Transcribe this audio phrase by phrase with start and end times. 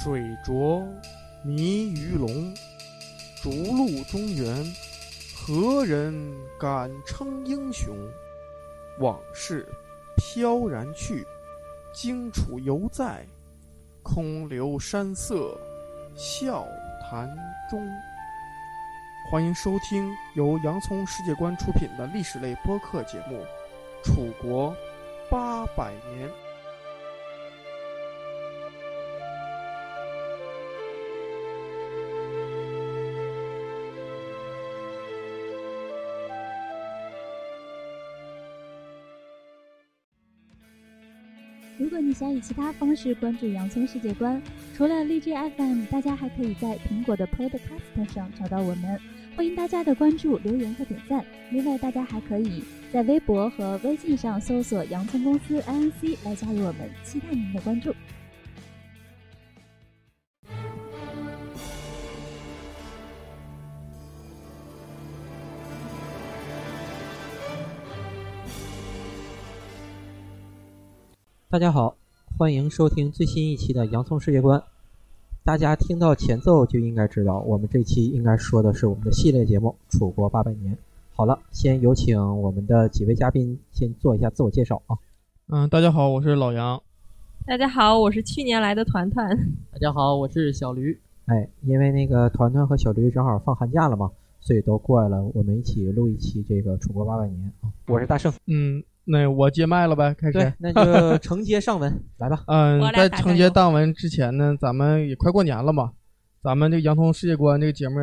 [0.00, 0.86] 水浊
[1.42, 2.54] 迷鱼龙，
[3.42, 4.64] 逐鹿中原，
[5.34, 6.14] 何人
[6.56, 7.96] 敢称英雄？
[9.00, 9.66] 往事
[10.16, 11.26] 飘然去，
[11.92, 13.26] 荆楚犹在，
[14.04, 15.58] 空留山色
[16.14, 16.64] 笑
[17.02, 17.28] 谈
[17.68, 17.84] 中。
[19.32, 23.44] 欢迎收听由洋葱世界观出品的历史类播客节目
[24.04, 24.72] 《楚国
[25.28, 26.28] 八百年》。
[41.88, 44.42] 如果你想以其他方式关注洋葱世界观，
[44.76, 49.00] 除了荔枝 FM，大家还可以在苹果的 Podcast 上找到我们。
[49.34, 51.24] 欢迎大家的关注、留言和点赞。
[51.50, 57.94] 另外，大家还可以在微博和微信上搜索“洋葱公司 INC” 来加入我们，期待您的关注。
[71.50, 71.96] 大家好，
[72.36, 74.60] 欢迎收听最新一期的《洋葱世界观》。
[75.42, 80.74] 大家听到前奏就应该知道，我们这期应该说的是我们的系列节目《楚国八百年》。
[81.14, 84.98] 好了，先有请我们的几位嘉宾先做一下自我介绍啊。
[85.46, 86.82] 嗯，大家好，我是老杨。
[87.46, 89.34] 大家好，我是去年来的团团。
[89.72, 91.00] 大家好，我是小驴。
[91.24, 97.72] 哎，因为那个团团和小驴正好放寒假了嘛，所以都过来了，我们一起录一期这个《楚国八百年》啊。
[97.86, 98.30] 我是大圣。
[98.44, 100.34] 嗯，那我接麦了呗，开始。
[100.34, 102.44] 对，那就承接上文，来吧。
[102.46, 105.92] 嗯在承接大文之前呢，咱们也快过年了嘛，
[106.42, 107.96] 咱们这个《洋葱世界观》这个节目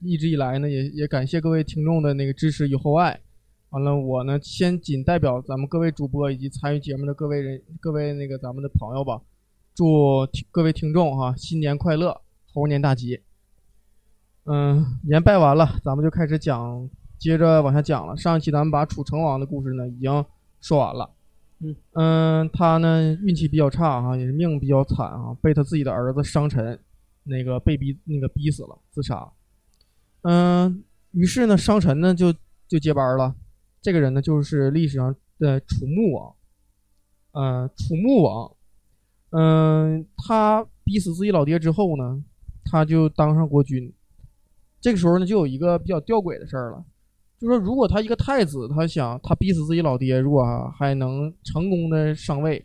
[0.00, 3.20] 一直以来呢，也也感谢各位听众的那个支持与厚爱。
[3.70, 9.20] 完了，我呢先仅代表咱们各位主播以及参与节目的各位人、各位那个咱们的朋友吧，
[9.74, 12.20] 祝各位听众哈新年快乐，
[12.54, 13.20] 猴年大吉。
[14.44, 16.88] 嗯，年拜完了，咱们就开始讲，
[17.22, 18.16] 接着往下讲了。
[18.16, 20.24] 上一期咱们把楚成王的故事呢已经
[20.60, 21.08] 说完了。
[21.92, 26.76] 嗯，他呢运气比较差哈，也是命比较惨啊，被他自己的儿子商臣
[27.22, 29.32] 那个被逼那个逼死了，自杀。
[30.22, 30.82] 嗯，
[31.12, 32.34] 于是呢，商臣呢就
[32.66, 33.32] 就接班了。
[33.80, 36.34] 这个人呢就是历史上的楚穆王。
[37.34, 38.56] 嗯，楚穆王，
[39.30, 42.20] 嗯，他逼死自己老爹之后呢，
[42.64, 43.92] 他就当上国君。
[44.80, 46.84] 这个时候呢，就有一个比较吊诡的事儿了。
[47.42, 52.64] 就说如果他一个太子，他想他逼死自己老爹，如果还能成功的上位，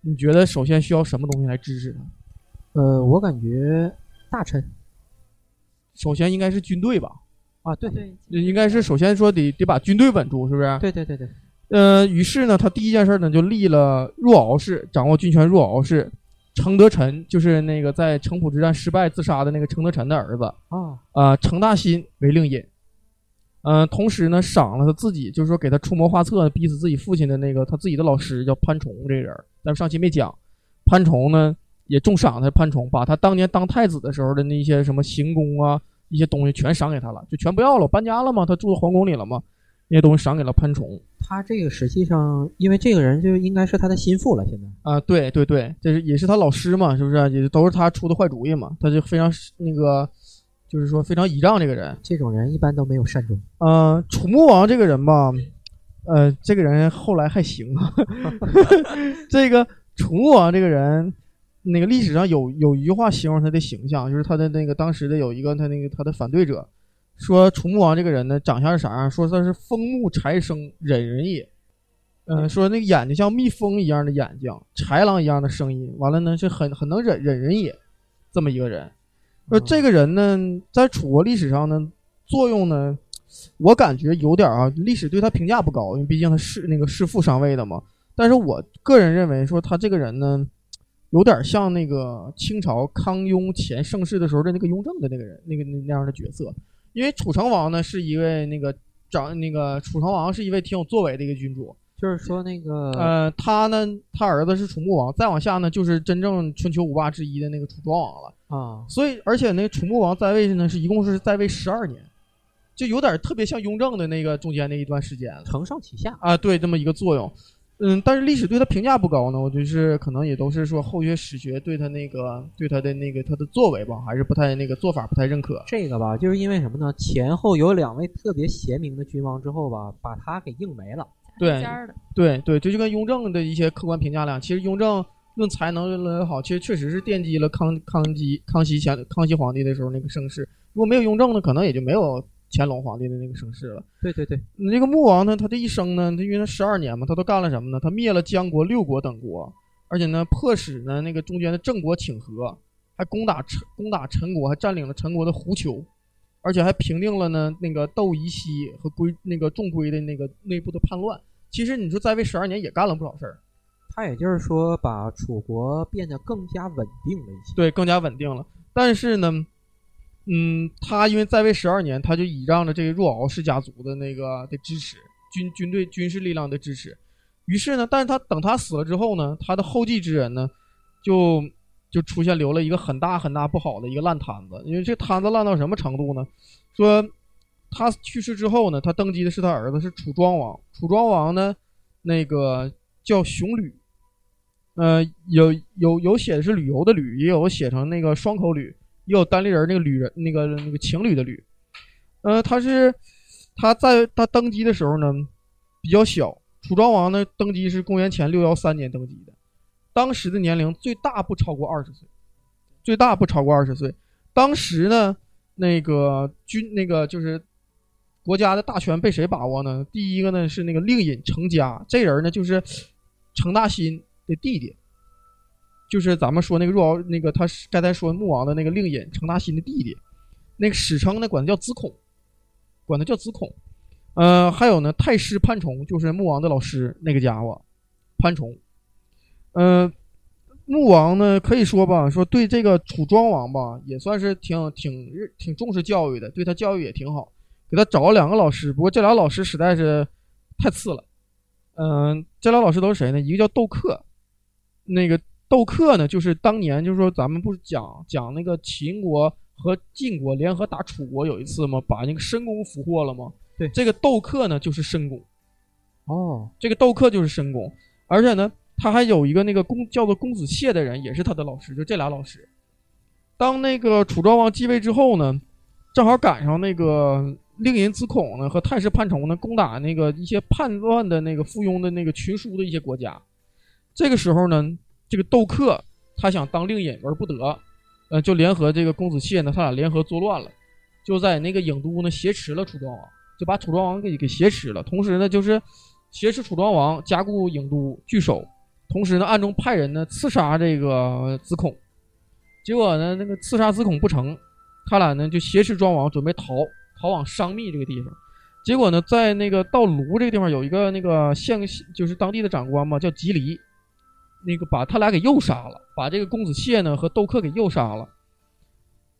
[0.00, 2.80] 你觉得首先需要什么东西来支持他？
[2.80, 3.94] 呃，我感觉
[4.30, 4.66] 大臣
[5.94, 7.10] 首先应该是军队吧，
[7.60, 10.78] 啊，对对，应该是首先说得得把军队稳住，是不是？
[10.80, 11.28] 对对对对，
[11.68, 16.10] 呃，于是呢，他第一件事呢就立了若敖氏，掌握军权若敖氏，
[16.54, 22.64] 程德臣就是那个在城濮之战失败自杀的那个程德臣的儿子，啊，啊，程大新为令尹。
[23.64, 30.32] 嗯、同时呢，赏了他自己，就是说给他出谋划策，逼死自己父亲的那个他自己的老师叫潘崇这个人，咱们上期没讲。
[30.86, 35.80] 潘崇呢也重赏他，潘崇把他当年当太子的时候的那些什么行宫啊，
[36.10, 39.42] 一些东西全赏给他了，就全不要了，搬家了嘛，他住在皇宫里了嘛，
[39.88, 41.00] 那些东西赏给了潘崇。
[41.26, 44.66] 他这个实际上，因为这个人就应该是他的心腹了，现在。
[44.82, 47.30] 啊，对对对，这是也是他老师嘛，是不是？
[47.30, 50.06] 也都是他出的坏主意嘛，他就非常那个，
[50.74, 51.96] 就是说非常倚仗这个人。
[52.02, 53.40] 这种人一般都没有善终。
[53.58, 55.30] 呃，楚穆王这个人吧，
[56.12, 57.94] 呃，这个人后来还行啊。
[59.30, 59.64] 这个
[59.94, 61.14] 楚穆王这个人，
[61.62, 66.68] 那个历史上有有一句话形容他的形象，就是他的那个当时的有一个他那个他的反对者
[67.18, 69.08] 说楚穆王这个人呢，长相是啥样？
[69.08, 71.48] 说他是风木柴生，忍人也。
[72.26, 77.72] 嗯、说那个眼睛像蜜蜂一样的眼睛，豺狼一样的声音，完了呢是很很能忍忍人也，
[78.32, 78.90] 这么一个人。
[79.48, 80.38] 说这个人呢，
[80.72, 81.90] 在楚国历史上呢，
[82.26, 82.98] 作用呢，
[83.58, 87.82] 我感觉有点啊，历史对他评价不高，因为毕竟他是那个弑父上位的嘛。
[88.14, 90.46] 但是我个人认为说他这个人呢，
[91.10, 96.52] 有点像那个清朝康雍乾盛世的时候的那个雍正的那个人，那个那那样的角色。
[96.92, 98.74] 因为楚成王呢是一位那个
[99.10, 108.32] 长那个楚成王是一位挺有作为的一个君主，就是说那个，呃，他呢，他儿子是楚穆王，再往下呢就是真正春秋五霸之一的那个楚庄王了。
[108.54, 112.00] 啊，所以，而且那个楚穆王在位呢是一共是在位十二年，
[112.74, 116.16] 就有点特别像雍正的那个中间那一段时间了承上启下。
[116.20, 117.32] 啊，对，这么一个作用。
[117.78, 125.60] 嗯，但是历史对他评价不高呢，我就是可能也都是说后学史学对他那个对他的那个他的作为吧，还是不太那个做法不太认可。
[125.66, 126.92] 这个吧，就是因为什么呢？
[126.96, 131.04] 前后有两位特别贤明的君王之后吧，把他给硬没了。
[131.36, 135.04] 对尖儿的，对对，这就跟雍正的一些客观评价量，其实雍正
[135.34, 140.48] 论才能越来越好，其实确实是奠基了康康熙康熙乾康熙皇帝的时候那个盛世。
[140.72, 143.82] 如果没有雍正呢，可能也就没有乾隆皇帝的那个盛世了。
[144.00, 147.80] 对对对，你这个穆王呢，他这一生呢，他因为他十二年嘛，他都干了什么呢？
[147.80, 149.52] 他灭了江国、六国等国，
[149.88, 152.56] 而且呢，迫使呢那个中间的郑国请和，
[152.96, 155.84] 还攻打陈攻打陈国，还占领了陈国的胡丘，
[156.42, 161.20] 而且还平定了呢那个窦仪西和归那个仲归的那个内部的叛乱。
[161.50, 163.38] 其实你说在位十二年也干了不少事儿。
[163.94, 167.54] 他也就是说把楚国变得更加稳定了一些。
[167.54, 168.44] 对，更加稳定了。
[168.72, 169.30] 但是呢，
[170.26, 174.96] 嗯，他因为在位十二年，他就倚仗着这个若敖氏家族的那个的支持，
[175.32, 176.96] 军军队军事力量的支持。
[177.44, 180.50] 于是呢，但是他等他死了之后呢，他的后继之人呢，
[181.04, 181.40] 就
[181.88, 184.60] 就出现留了一个很大很大不好的一个烂摊子。
[184.64, 186.26] 因为这摊子烂到什么程度呢？
[186.76, 187.04] 说
[187.70, 190.58] 他去世之后呢，他登基的是他儿子，是楚庄王。
[190.72, 191.54] 楚庄王呢，
[192.02, 192.72] 那个
[193.04, 193.72] 叫熊吕。
[194.76, 198.74] 呃，有有有写的是旅游的旅，也有写成那个双口旅，
[199.04, 201.44] 也有单立人那个旅人那个那个情侣的旅。
[202.22, 202.92] 呃，他是
[203.54, 205.12] 他在他登基的时候呢
[205.80, 209.32] 比较小，楚庄王呢登基是公元前六幺三年登基的，
[209.92, 212.08] 当时的年龄最大不超过二十岁，
[212.82, 213.94] 最大不超过二十岁。
[214.32, 215.16] 当时呢
[215.54, 217.40] 那个军那个就是
[218.24, 219.86] 国家的大权被谁把握呢？
[219.92, 222.60] 第一个呢是那个令尹程嘉，这人呢就是
[223.34, 224.02] 程大新。
[224.26, 224.74] 的弟弟，
[225.90, 229.96] 就是咱们说那个若敖，那个他刚才说穆王的那个令尹程大新的弟弟，
[230.56, 231.94] 那个史称呢管他叫子孔，
[232.84, 233.54] 管他叫子孔。
[234.14, 237.60] 呃，还有呢太师潘崇，就是穆王的老师那个家伙，
[238.16, 238.56] 潘崇。
[239.52, 239.92] 呃，
[240.66, 247.32] 穆王呢可以说吧，说对这个楚庄王吧，也算是挺挺挺重视教育的，对他教育也挺好，
[247.70, 250.06] 给他找了两个老师，不过这俩老师实在是
[250.58, 251.04] 太次了。
[251.74, 253.20] 嗯，这俩老师都是谁呢？
[253.20, 254.00] 一个叫窦克。
[254.84, 261.80] 那个窦克呢，就是当年就是说咱们不是讲讲那个秦国和晋国联合打楚国有一次吗？
[261.86, 263.32] 把那个申公俘获了吗？
[263.56, 265.22] 对，这个窦克呢就是申公。
[266.06, 267.72] 哦，这个窦克就是申公，
[268.08, 272.48] 而且呢，他还有一个那个公叫做公子燮的人，也是他的老师，就这俩老师。
[273.36, 275.40] 当那个楚庄王继位之后呢，
[275.94, 283.20] 正好赶上那个令尹子孔呢和太师潘崇呢攻打那个一些叛乱的那个附庸的那个群书的一些国家。
[283.94, 284.62] 这个时候呢，
[285.08, 285.82] 这个窦克
[286.16, 287.34] 他想当令尹而不得，
[288.10, 290.50] 呃，就联合这个公子燮呢，他俩联合作乱了，
[291.06, 293.00] 就在那个郢都呢挟持了楚庄王，
[293.38, 294.82] 就把楚庄王给给挟持了。
[294.82, 295.60] 同时呢，就是
[296.10, 298.44] 挟持楚庄王，加固郢都据守，
[298.88, 301.74] 同时呢，暗中派人呢刺杀这个子孔。
[302.64, 304.36] 结果呢，那个刺杀子孔不成，
[304.90, 306.54] 他俩呢就挟持庄王，准备逃
[307.00, 308.12] 逃往商密这个地方。
[308.64, 311.60] 结果呢，在那个到卢这个地方有一个那个县，
[311.94, 313.56] 就是当地的长官嘛，叫吉离。
[314.46, 318.08] 那个把他俩给诱杀了，把这个公子燮呢和窦克给诱杀了。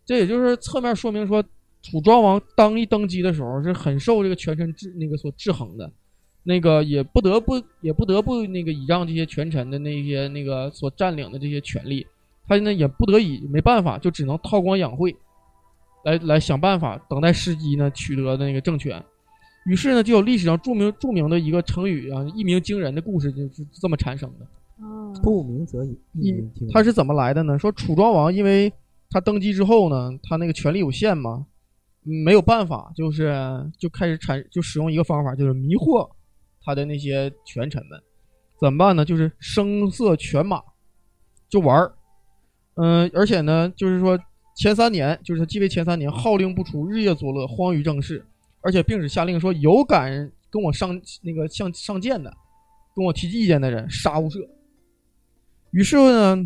[0.04, 1.42] 这也就是侧面说明说，
[1.82, 5.90] 楚庄王当一登基的时候是很受这个权臣制那个所制衡的，
[6.42, 12.06] 那个也不得不也不得不那个倚仗这些权臣的那些那个所占领的这些权利，
[12.46, 15.16] 他呢也不得已没办法，就只能韬光养晦，
[16.04, 19.02] 来来想办法等待时机呢取得的那个政权。
[19.64, 24.46] 于是呢就有历史上著名著名的一个成语啊，一鸣惊人的故事就是这么产生的。
[25.22, 26.72] 不鸣则已，一鸣惊人。
[26.72, 27.58] 他是怎么来的呢？
[27.58, 28.72] 说楚庄王，因为
[29.10, 31.46] 他登基之后呢，他那个权力有限嘛，
[32.02, 33.34] 没有办法，就是
[33.78, 36.10] 就开始产，就使用一个方法，就是迷惑
[36.62, 38.00] 他的那些权臣们。
[38.60, 39.04] 怎么办呢？
[39.04, 40.62] 就是声色犬马，
[41.48, 41.92] 就玩儿。
[42.76, 44.18] 嗯，而且呢，就是说
[44.56, 48.24] 前三年，就是他继位前三年，号令不出，日夜作乐，荒于政事，
[48.60, 52.32] 而且并且下令说，有敢跟我上那个向上谏的，
[52.96, 54.38] 跟我提意见的人，杀无赦。
[55.74, 56.36] 于是呢，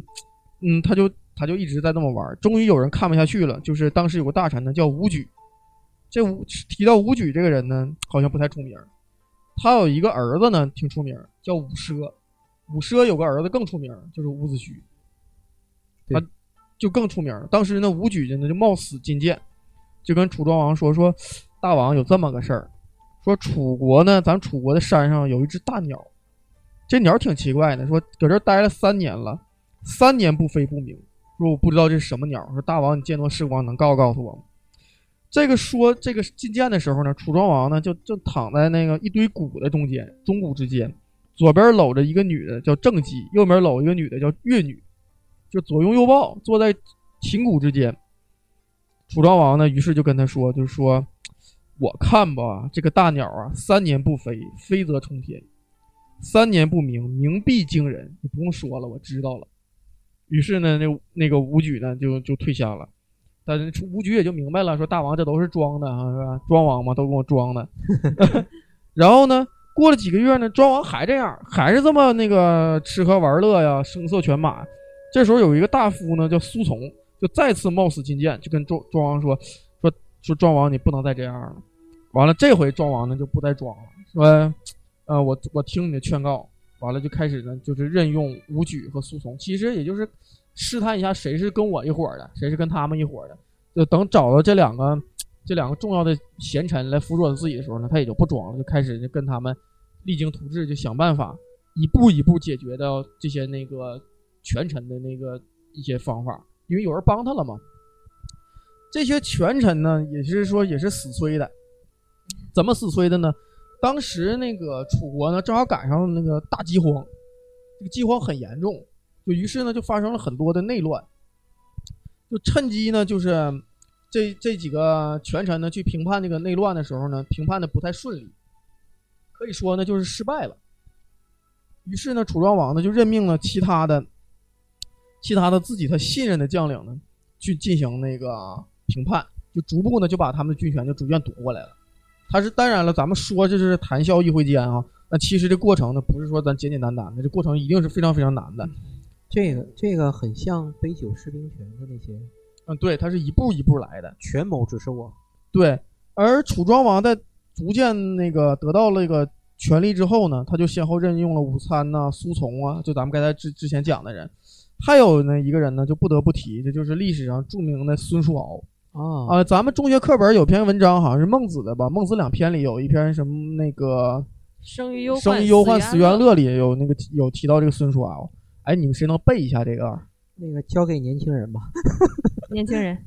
[0.62, 1.06] 嗯，他就
[1.36, 2.36] 他就一直在那么玩。
[2.40, 5.28] 终于有人看不下去了，就是当时有个大臣呢，叫武举。
[6.08, 8.74] 这武提到武举这个人呢，好像不太出名。
[9.62, 12.10] 他有一个儿子呢，挺出名，叫武奢。
[12.72, 14.72] 武奢有个儿子更出名，就是伍子胥。
[16.08, 16.26] 他
[16.78, 17.38] 就更出名。
[17.50, 19.38] 当时呢，武举呢就冒死进谏，
[20.02, 21.14] 就跟楚庄王说：“说
[21.60, 22.70] 大王有这么个事儿，
[23.22, 26.02] 说楚国呢，咱楚国的山上有一只大鸟。”
[26.88, 29.38] 这鸟挺奇怪的，说搁这待了三年了，
[29.84, 30.98] 三年不飞不鸣。
[31.36, 32.44] 说我不知道这是什么鸟。
[32.52, 34.42] 说大王，你见多识广，能告告诉我吗？
[35.30, 40.92] 这个说这个觐见的时候呢，楚庄王呢就正躺在那个一堆鼓的中间，钟鼓之间，
[41.36, 44.82] 左边搂着一个女的叫正姬，右边搂一个女的叫乐女，
[45.50, 46.74] 就左拥右抱，坐在
[47.20, 47.94] 琴鼓之间。
[49.08, 51.06] 楚庄王呢，于是就跟他说，就是说，
[51.78, 55.42] 我看吧，这个大鸟啊，三年不飞，飞则冲天。
[56.20, 58.16] 三年不鸣，鸣必惊人。
[58.20, 59.46] 你不用说了，我知道了。
[60.28, 62.88] 于是呢，那那个武举呢就就退下了。
[63.44, 66.40] 但是武举也就明白了，说大王这都是装的啊，是吧？
[66.48, 67.66] 庄王嘛，都跟我装的。
[68.92, 74.66] 然后呢，过了几个月呢，庄王还这样，还是这么那个吃喝玩乐呀，声色犬马。
[75.14, 76.78] 这时候有一个大夫呢，叫苏从，
[77.18, 79.34] 就再次冒死进谏，就跟庄庄王说
[79.80, 81.56] 说说庄王，你不能再这样了。
[82.12, 83.82] 完了，这回庄王呢就不再装了，
[84.12, 84.54] 说，
[85.08, 86.48] 呃，我我听你的劝告。
[86.80, 90.08] 完了就开始呢，就是任用武举和苏从，其实也就是
[90.54, 93.36] 试探一下谁是跟我一伙的，谁是跟他们一伙的。
[93.74, 94.96] 就等找到这两个
[95.44, 99.56] 这两个重要的贤臣来辅佐自己的时候呢，他也就不装了，就开始就跟他们
[100.04, 101.36] 励精图治，就想办法
[101.74, 104.00] 一步一步解决掉这些那个
[104.44, 105.36] 权臣的那个
[105.72, 107.58] 一些方法，因为有人帮他了嘛。
[108.92, 111.50] 这些权臣呢，也是说也是死催的，
[112.54, 113.32] 怎么死催的呢？
[113.80, 117.04] 当时那个楚国呢，正好赶上那个大饥荒，
[117.78, 118.74] 这个饥荒很严重，
[119.24, 121.04] 就于是呢就发生了很多的内乱，
[122.30, 123.52] 就趁机呢就是
[124.10, 128.28] 这这几个权臣呢去评判这个内乱的时候呢，评判的不太顺利，
[129.32, 130.56] 可以说呢就是失败了。
[131.84, 134.04] 于是呢，楚庄王呢就任命了其他的
[135.22, 137.00] 其他的自己他信任的将领呢
[137.38, 141.77] 去进行那个评判，就逐步呢就把他们的军权就逐渐夺过来了。
[142.30, 148.68] 他是当然了，咱们说这是谈笑一挥间啊，那其实这过程呢，不是说咱简简单单的，这过程一定是非常非常难的。
[149.30, 152.12] 这个这个很像杯酒释兵权的那些，
[152.66, 155.12] 嗯，对，他是一步一步来的，权谋只是我。
[155.50, 155.78] 对，
[156.14, 157.14] 而楚庄王在
[157.54, 164.30] 逐渐那个得到了一个权力之后呢，他就先后任用了武参呐、苏从啊，就咱们刚才之之前讲的人，
[164.86, 168.62] 还有呢一个人呢，就不得不提，这就是历史上著名的孙叔敖。
[168.98, 171.88] 啊啊，咱们中学课本有篇文章，好像是孟子的吧？
[171.88, 174.26] 孟子两篇里有一篇什么那个
[174.60, 178.28] 生于忧《生于忧患，死于安乐》里有那个有提到这个孙叔敖。
[178.62, 180.00] 哎，你们谁能背一下这个？
[180.34, 181.60] 那个交给年轻人吧。
[182.50, 182.98] 年轻人，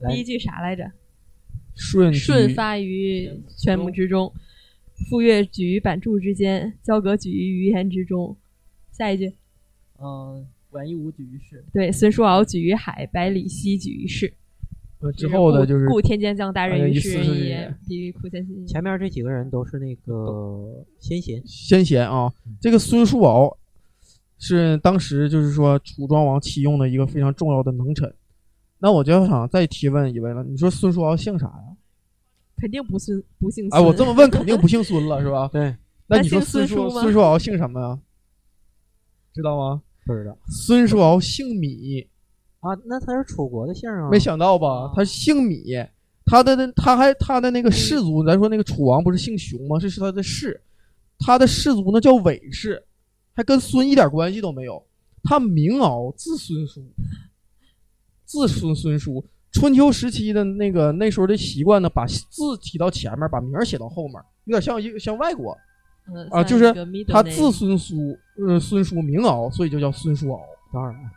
[0.00, 0.84] 来第一句啥来着？
[1.74, 4.30] 舜舜发于泉母之中，
[5.08, 8.36] 傅说举于板柱之间，交葛举于鱼盐之中。
[8.90, 9.32] 下一句，
[9.98, 11.64] 嗯，管夷吾举于世。
[11.72, 14.34] 对，孙叔敖举于海，百里奚举于市。
[15.02, 18.66] 呃，之后的就是故天将降大任于世哎人也，比喻苦先心。
[18.66, 22.32] 前面这几个人都是那个先贤，先贤啊。
[22.60, 23.56] 这个孙叔敖
[24.38, 28.12] 是当时就是说楚庄王启用的一个非常重要的能臣。
[28.78, 31.76] 那我就想再提问一位了，你说孙叔敖姓啥呀？
[32.56, 35.48] 肯定不孙不姓哎，我这么问肯定不姓孙了，是吧？
[35.52, 35.74] 对。
[36.06, 37.98] 那你说孙叔孙叔吗孙叔敖姓什么呀？
[39.34, 39.82] 知道吗？
[40.04, 42.06] 不知道孙叔敖姓芈，
[42.62, 42.74] 啊？
[42.86, 44.08] 那他是楚国的姓啊？
[44.10, 44.90] 没想到吧？
[44.96, 45.86] 他姓芈，
[46.24, 49.78] 他的那他还他的那个氏族，咱说那个楚王不是姓熊吗？
[49.78, 50.58] 这是他的氏，
[51.18, 52.82] 他的氏族呢叫韦氏，
[53.34, 54.82] 还跟孙一点关系都没有。
[55.22, 56.82] 他名敖，字孙叔，
[58.24, 59.24] 字孙孙叔。
[59.52, 64.14] 春秋时期的那个那时候的习惯呢，把字提到前面，把名儿写到后面，
[64.46, 65.54] 有点像一个像外国
[66.12, 66.72] 嗯啊，就是
[67.06, 70.40] 他字孙叔，呃，孙叔名敖，所以就叫孙叔敖。
[70.72, 71.10] 当然了，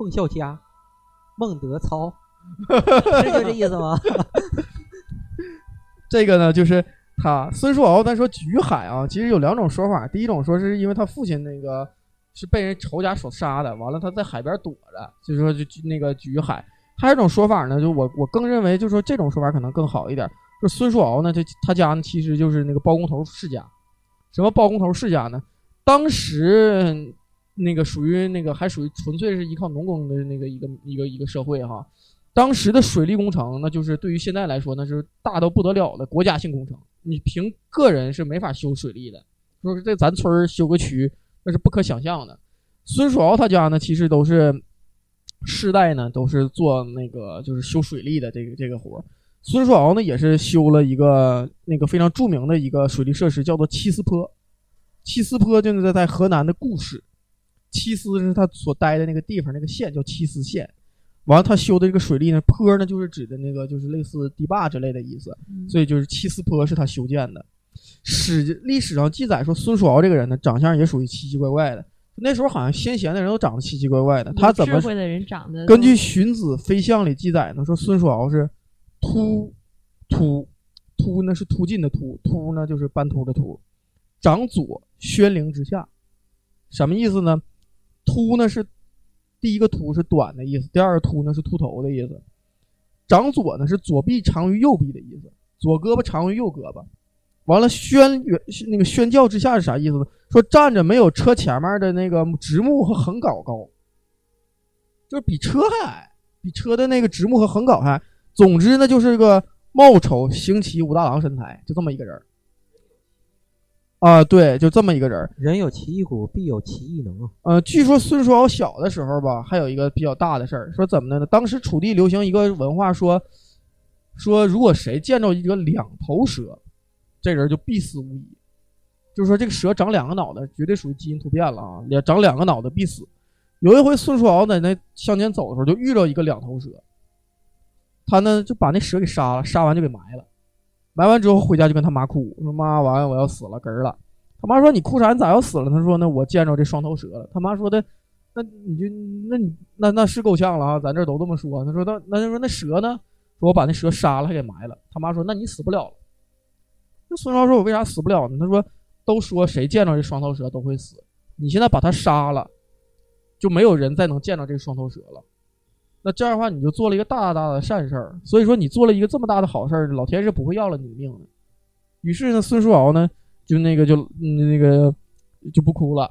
[0.00, 0.58] 奉孝家，
[1.36, 2.10] 孟德操，
[3.22, 3.98] 是就这意思吗？
[6.08, 6.82] 这个呢，就是
[7.22, 8.02] 他孙叔敖。
[8.02, 10.08] 咱说举海啊，其实有两种说法。
[10.08, 11.86] 第一种说是因为他父亲那个
[12.34, 16.64] 是被人仇家所杀的，完了他在海边躲着，所以说就举那个举海。
[16.96, 20.26] 还有一种说法呢，就我我更认为，就是说这种说法可能更好一点。
[20.62, 23.62] 就孙叔敖呢，这他家呢其实就是那个包工头世家。
[24.32, 25.42] 什么包工头世家呢？
[25.84, 27.14] 当时
[27.54, 31.86] 那个属于那个还属于纯粹是依靠农耕的那个一个一个一个社会哈。
[32.32, 36.78] 当时的水利工程，那就是对于现在来说，那是大到不得了的国家性工程。
[37.02, 39.24] 你凭个人是没法修水利的，
[39.62, 41.10] 说是在咱村修个渠，
[41.44, 42.38] 那是不可想象的。
[42.84, 44.54] 孙叔敖他家呢，其实都是
[45.44, 49.04] 世代呢都是做那个就是修水利的这个这个活。
[49.42, 54.30] 孙叔敖呢也是修了一个那个非常著名的一个水利设施，叫做七司坡。
[55.02, 57.02] 七司坡就是在在河南的固始，
[57.70, 60.68] 七司是他所待的那个地方，那个县叫七司县。
[61.24, 67.44] 完了，他修的这个水利呢，坡呢就是指的那个就是类似堤坝之类的意思，嗯所以就是七司坡是他修建的。
[68.02, 71.84] 史历史上记载说，孙叔敖这个人呢，长相也属于奇奇怪怪的。
[72.16, 78.48] 那时候好像先贤的人都长得奇奇怪怪的，他怎么的人长得根据《荀子·飞象》里记载呢，说孙叔敖是
[79.00, 79.54] 秃
[80.08, 80.48] 秃
[80.96, 83.60] 秃呢是突进的突，秃呢就是斑秃的秃，
[84.20, 85.88] 长左宣陵之下，
[86.70, 87.40] 什么意思呢？
[88.10, 88.66] 秃呢是
[89.40, 92.20] 第一个秃是短的意思，第二个秃呢是秃头的意思。
[93.06, 96.84] 长左呢是左臂长于右臂的意思，左胳膊长于右胳膊。
[97.46, 98.22] 完了宣
[98.68, 100.04] 那个宣教之下是啥意思呢？
[100.30, 103.68] 说站着没有车前面的那个直木和横杆高，
[105.08, 106.12] 就是比车还矮，
[106.42, 108.00] 比车的那个直木和横杆还。
[108.34, 112.20] 总之呢，就是个貌丑行奇武大郎身材，就这么一个人。
[114.00, 115.30] 啊，对，就这么一个人儿。
[115.36, 117.30] 人有其一骨，必有其异能啊。
[117.42, 121.26] 呃，据说孙叔敖小的时候吧，还有一个比较大的事儿，说怎么的呢？
[121.26, 123.22] 当时楚地流行一个文化，说
[124.16, 126.58] 说如果谁见着一个两头蛇，
[127.20, 128.26] 这人就必死无疑。
[129.14, 131.82] 就是说这个蛇长两个脑袋，绝对属于基因突变了啊！
[131.88, 133.06] 两长两个脑袋必死。
[133.58, 136.70] 有一回孙叔敖在那向前走的时候，就遇到一个两头蛇，
[138.06, 140.24] 他呢就把那蛇给杀了，杀完就给埋了。
[141.00, 143.96] 埋完之后回家就跟他妈哭，说妈，完了我要死了，根儿了。
[144.38, 145.14] 他妈说你哭啥？
[145.14, 145.70] 你咋要死了？
[145.70, 147.30] 他说那我见着这双头蛇了。
[147.32, 147.82] 他妈说的，
[148.34, 148.84] 那你就
[149.30, 150.78] 那你那那是够呛了啊！
[150.78, 151.64] 咱这都这么说。
[151.64, 153.00] 他说那那就说那蛇呢？
[153.38, 154.76] 说我把那蛇杀了，还给埋了。
[154.92, 155.94] 他妈说那你死不了了。
[157.08, 158.36] 那孙超说我为啥死不了呢？
[158.38, 158.62] 他说
[159.06, 161.02] 都说谁见着这双头蛇都会死，
[161.36, 162.46] 你现在把它杀了，
[163.38, 165.24] 就没有人再能见着这双头蛇了。
[166.02, 168.18] 那这样的话，你就做了一个大大的善事儿。
[168.24, 171.20] 所以说，你做了一个这么大的好事儿，老天是不会要了你的命的。
[172.00, 173.06] 于是呢，孙叔敖呢，
[173.44, 174.94] 就那个就那个
[175.52, 176.10] 就不哭了，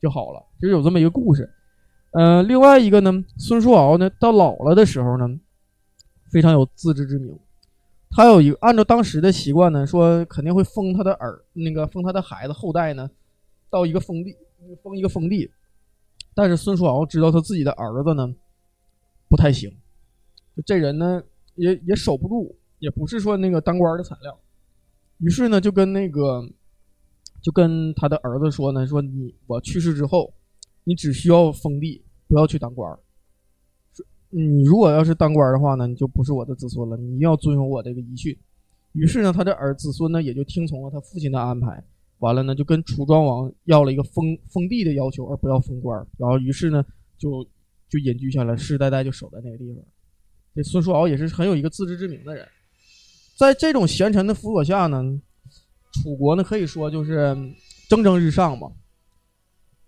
[0.00, 0.40] 就好了。
[0.60, 1.50] 就有这么一个故事。
[2.12, 5.28] 呃，另外一个呢，孙叔敖呢，到老了的时候呢，
[6.30, 7.36] 非常有自知之明。
[8.10, 13.10] 他有一按照当时的习惯呢，说肯定会封他的儿那个封他的孩子后代呢，
[13.68, 14.36] 到一个封地
[14.80, 15.50] 封一个封地。
[16.36, 18.32] 但是孙叔敖知道他自己的儿子呢。
[19.34, 19.68] 不太行，
[20.64, 21.20] 这人呢，
[21.56, 24.38] 也也守不住，也不是说那个当官的材料。
[25.18, 26.48] 于是呢，就跟那个，
[27.42, 30.32] 就跟他的儿子说呢，说你我去世之后，
[30.84, 32.96] 你只需要封地，不要去当官。
[34.30, 38.38] 你如果要是当官的话呢，你就不是我的子孙了，你一定要遵守我这个遗训。
[38.92, 41.82] 于是呢，他的儿子孙呢，也就听从了他父亲的安排。
[42.18, 46.06] 完了呢，就跟楚庄王要了一个封封地的要求，而不要封官。
[46.18, 46.86] 然后于是呢，
[47.18, 47.44] 就。
[47.88, 49.84] 就隐居下来，世世代代就守在那个地方。
[50.54, 52.46] 这孙叔敖也是很有一个自知之明的人，
[53.36, 55.02] 在这种贤臣的辅佐下呢，
[55.92, 57.36] 楚国呢可以说就是
[57.88, 58.70] 蒸蒸日上嘛。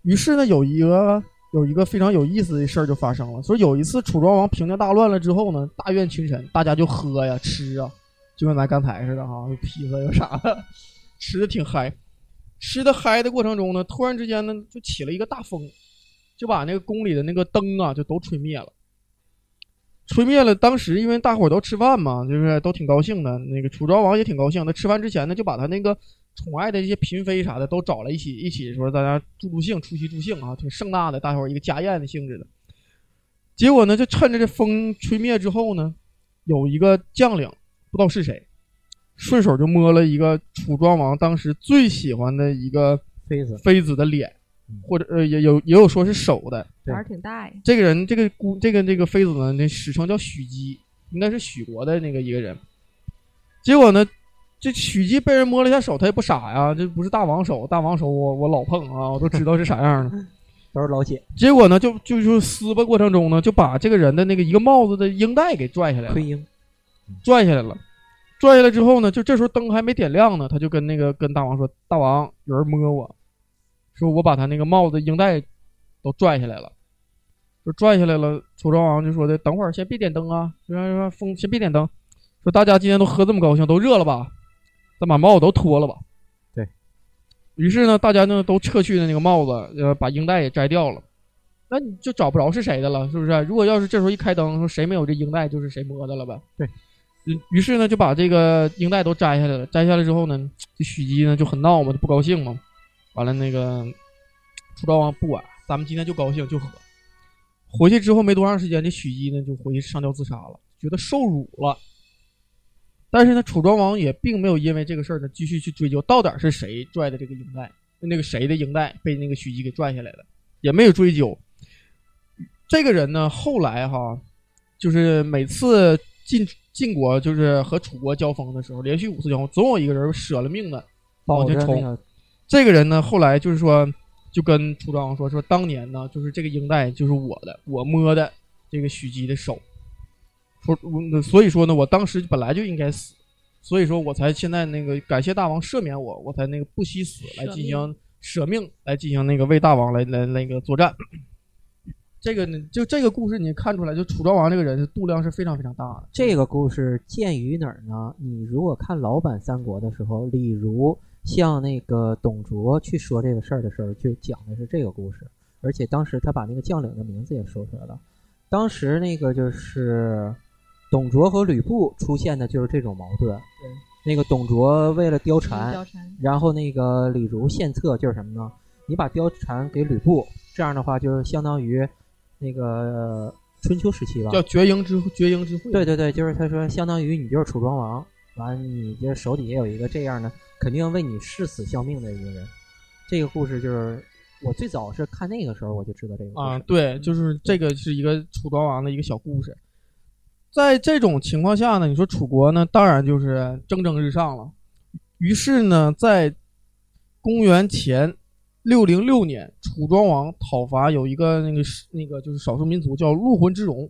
[0.03, 3.41] 于是呢，有一个有一个非常有意思的事儿就发生了。
[3.43, 7.89] 说有一次楚庄王平定大乱了之后呢，大宴群臣，大家就喝呀吃啊，
[8.37, 10.63] 就跟咱刚才似的哈，有披萨有啥的，
[11.19, 11.93] 吃的挺嗨。
[12.59, 15.61] 吃的嗨的过程中呢，突然之间呢，就起了一个大风。
[16.37, 18.71] 就把那个宫里的那个灯啊，就都吹灭了。
[20.07, 23.37] 吹灭了，当时因为大伙都吃饭嘛，就是都挺高兴的。
[23.39, 24.65] 那个楚庄王也挺高兴。
[24.65, 25.93] 他吃饭之前呢，就把他那个
[26.35, 32.47] 宠爱的这些嫔妃啥的都找了一起，一起说大家助助兴，出席助兴啊，挺盛大的，大伙一个家宴的性质的。
[33.53, 35.93] 结果呢，就趁着这风吹灭之后呢，
[36.45, 37.49] 有一个将领
[37.91, 38.47] 不知道是谁，
[39.17, 42.97] 顺手就摸了一个楚庄王当时最喜欢的一个
[43.27, 44.36] 妃子妃子的脸。
[44.83, 47.53] 或者呃也有也有说是手的，胆儿挺大呀。
[47.63, 50.77] 这个人这个姑这个这个妃子呢，那史称叫许姬，
[51.11, 52.57] 应该是许国的那个一个人。
[53.63, 54.05] 结果呢，
[54.59, 60.17] 这许姬被人摸了一下手，他也不傻呀，这不是大王手，大王手我我老碰啊，我都知道是啥样的，
[60.73, 61.21] 都是老铁。
[61.35, 66.15] 结果呢，就就就撕吧过程中呢，就把这个人的那个一个帽子的缨带给拽下来了，
[67.23, 67.77] 拽下来了，
[68.39, 73.15] 拽下来之后呢，就这时候灯还没点亮呢，他就跟那个跟大王说：“大王，有人摸我。”
[73.97, 75.41] 说我把他那个帽子、缨带
[76.03, 76.71] 都拽下来了，
[77.65, 78.41] 就拽下来了。
[78.57, 81.89] 楚庄王就说的：“等会儿先别点灯啊，说说风先别点灯。
[82.43, 84.27] 说大家今天都喝这么高兴，都热了吧？
[84.99, 85.95] 咱把帽子都脱了吧。”
[86.53, 86.67] 对
[87.55, 91.01] 于是呢，大家呢都撤去的那个帽子，呃，把缨带也摘掉了。
[91.69, 93.31] 那你就找不着是谁的了，是不是？
[93.41, 96.39] 如果要是这时候一开灯，说谁没有这缨带，就是谁摸的了呗。
[96.57, 96.69] 对。
[97.51, 99.65] 于是呢，就把这个缨带都摘下来了。
[99.65, 102.57] 摘下来之后呢，这许姬呢就很闹嘛，就不高兴嘛。
[103.17, 103.83] 完了，那个
[104.75, 106.69] 楚庄王不管，咱们今天就高兴就喝。
[107.67, 111.75] 回去之后没多长时间，这许姬呢就回去上吊自杀了，觉得受辱了。
[113.09, 120.23] 但是呢，楚庄王也并没有因为这个事儿呢继续去追究到底是谁拽的这个缨带，那个谁的缨带被那个许姬给拽下来了，
[120.61, 121.35] 也没有追究。
[122.69, 124.15] 这个人呢，后来哈，
[124.77, 130.85] 就是每次晋晋国就是和楚国交锋的时候，连续五次交锋，总有一个人舍了命的
[131.25, 131.97] 往前冲。
[132.47, 133.85] 这个人呢，后来就是说，
[134.31, 138.31] 就跟楚庄王说说，当年呢，就是这个英带就是我的，我摸的
[138.69, 139.59] 这个许姬的手，
[140.63, 143.13] 说，所以说呢，我当时本来就应该死，
[143.61, 150.95] 所以说我才现在那个感谢大王赦免我，我才那个不惜死来进行舍命来进行那个为大王来来那个作战。
[152.19, 156.09] 这个呢，就这个故事你看出来，就楚庄王这个人度量是非常非常大的。
[156.11, 158.15] 这个故事见于哪儿呢？
[158.17, 165.27] 你如果看老版三国的时候，李儒向那个董卓去说这个事儿的时候，就讲的是这个故事，
[165.61, 167.99] 而且当时他把那个将领的名字也说出来了。
[168.49, 170.33] 当时那个就是
[170.89, 173.37] 董卓和吕布出现的就是这种矛盾。
[173.37, 173.69] 对，
[174.05, 178.49] 那个董卓为了貂蝉，貂蝉然后那个李儒献策就是什么呢？
[178.87, 181.85] 你把貂蝉给吕布，这样的话就是相当于
[182.39, 185.69] 那个呃春秋时期吧，叫绝缨之绝缨之会。
[185.73, 188.05] 对对对，就是他说，相当于你就是楚庄王，
[188.37, 192.47] 完你这手底下有一个这样的，肯定为你誓死效命的一个人。
[193.09, 194.03] 这个故事就是
[194.43, 199.55] 我最早是看那个时候我就知道这个故事啊，对，就是这个是一个楚庄王的一个小故事。
[200.51, 204.51] 在这种情况下呢，你说楚国呢，当然就是蒸蒸日上了。
[205.19, 206.33] 于是呢，在
[207.21, 208.15] 公元前
[208.63, 213.89] 六零六年，楚庄王讨伐有一个那个那个就是少数民族叫陆浑之戎，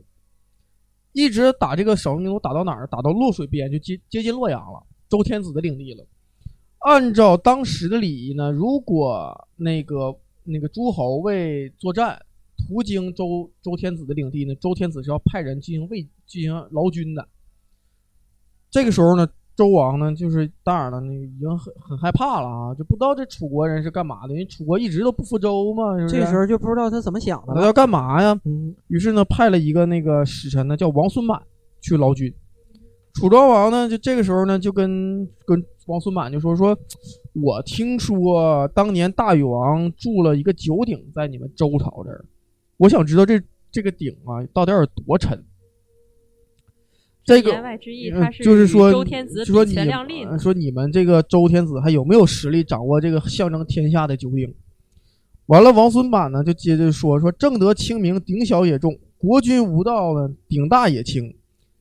[1.13, 2.85] 一直打这个少数民族打到哪儿？
[2.87, 6.05] 打到洛水边，就接接近洛阳了，周天子的领地了。
[6.79, 12.23] 按照当时的礼仪呢，如果那个那个诸侯为作战
[12.57, 17.27] 途经周周天子的领地呢，周天子是要派人进行卫进行劳军的。
[18.69, 26.19] 这个时候呢，周王呢就是当然了，那个已经很很害怕了啊，就不知道这楚国人是干嘛的，因为楚国一直都不服周嘛，是不是？
[26.19, 27.63] 这时候就不知道他怎么想的他。
[27.63, 28.39] 要干嘛呀？
[28.45, 31.41] 嗯，于是呢，派了一个那个使臣呢，叫王孙满
[31.81, 32.31] 去劳军。
[33.15, 36.77] 楚庄王呢，就这个时候呢，就跟跟王孙满就说说，
[37.33, 42.23] 我听说当年大禹王筑了一个九鼎在你们周朝这儿，
[42.77, 43.41] 我想知道这
[43.71, 45.43] 这个鼎啊到底有多沉。
[47.27, 54.55] 这个言外之意，嗯就是说周天子比就说你钱亮丽呢呃说你们这个周天子还有没有实力掌握这个象征天下的九鼎？
[55.47, 61.35] 完了，王孙满呢就接着说说正德清明，鼎小也重；国君无道呢，鼎大也轻。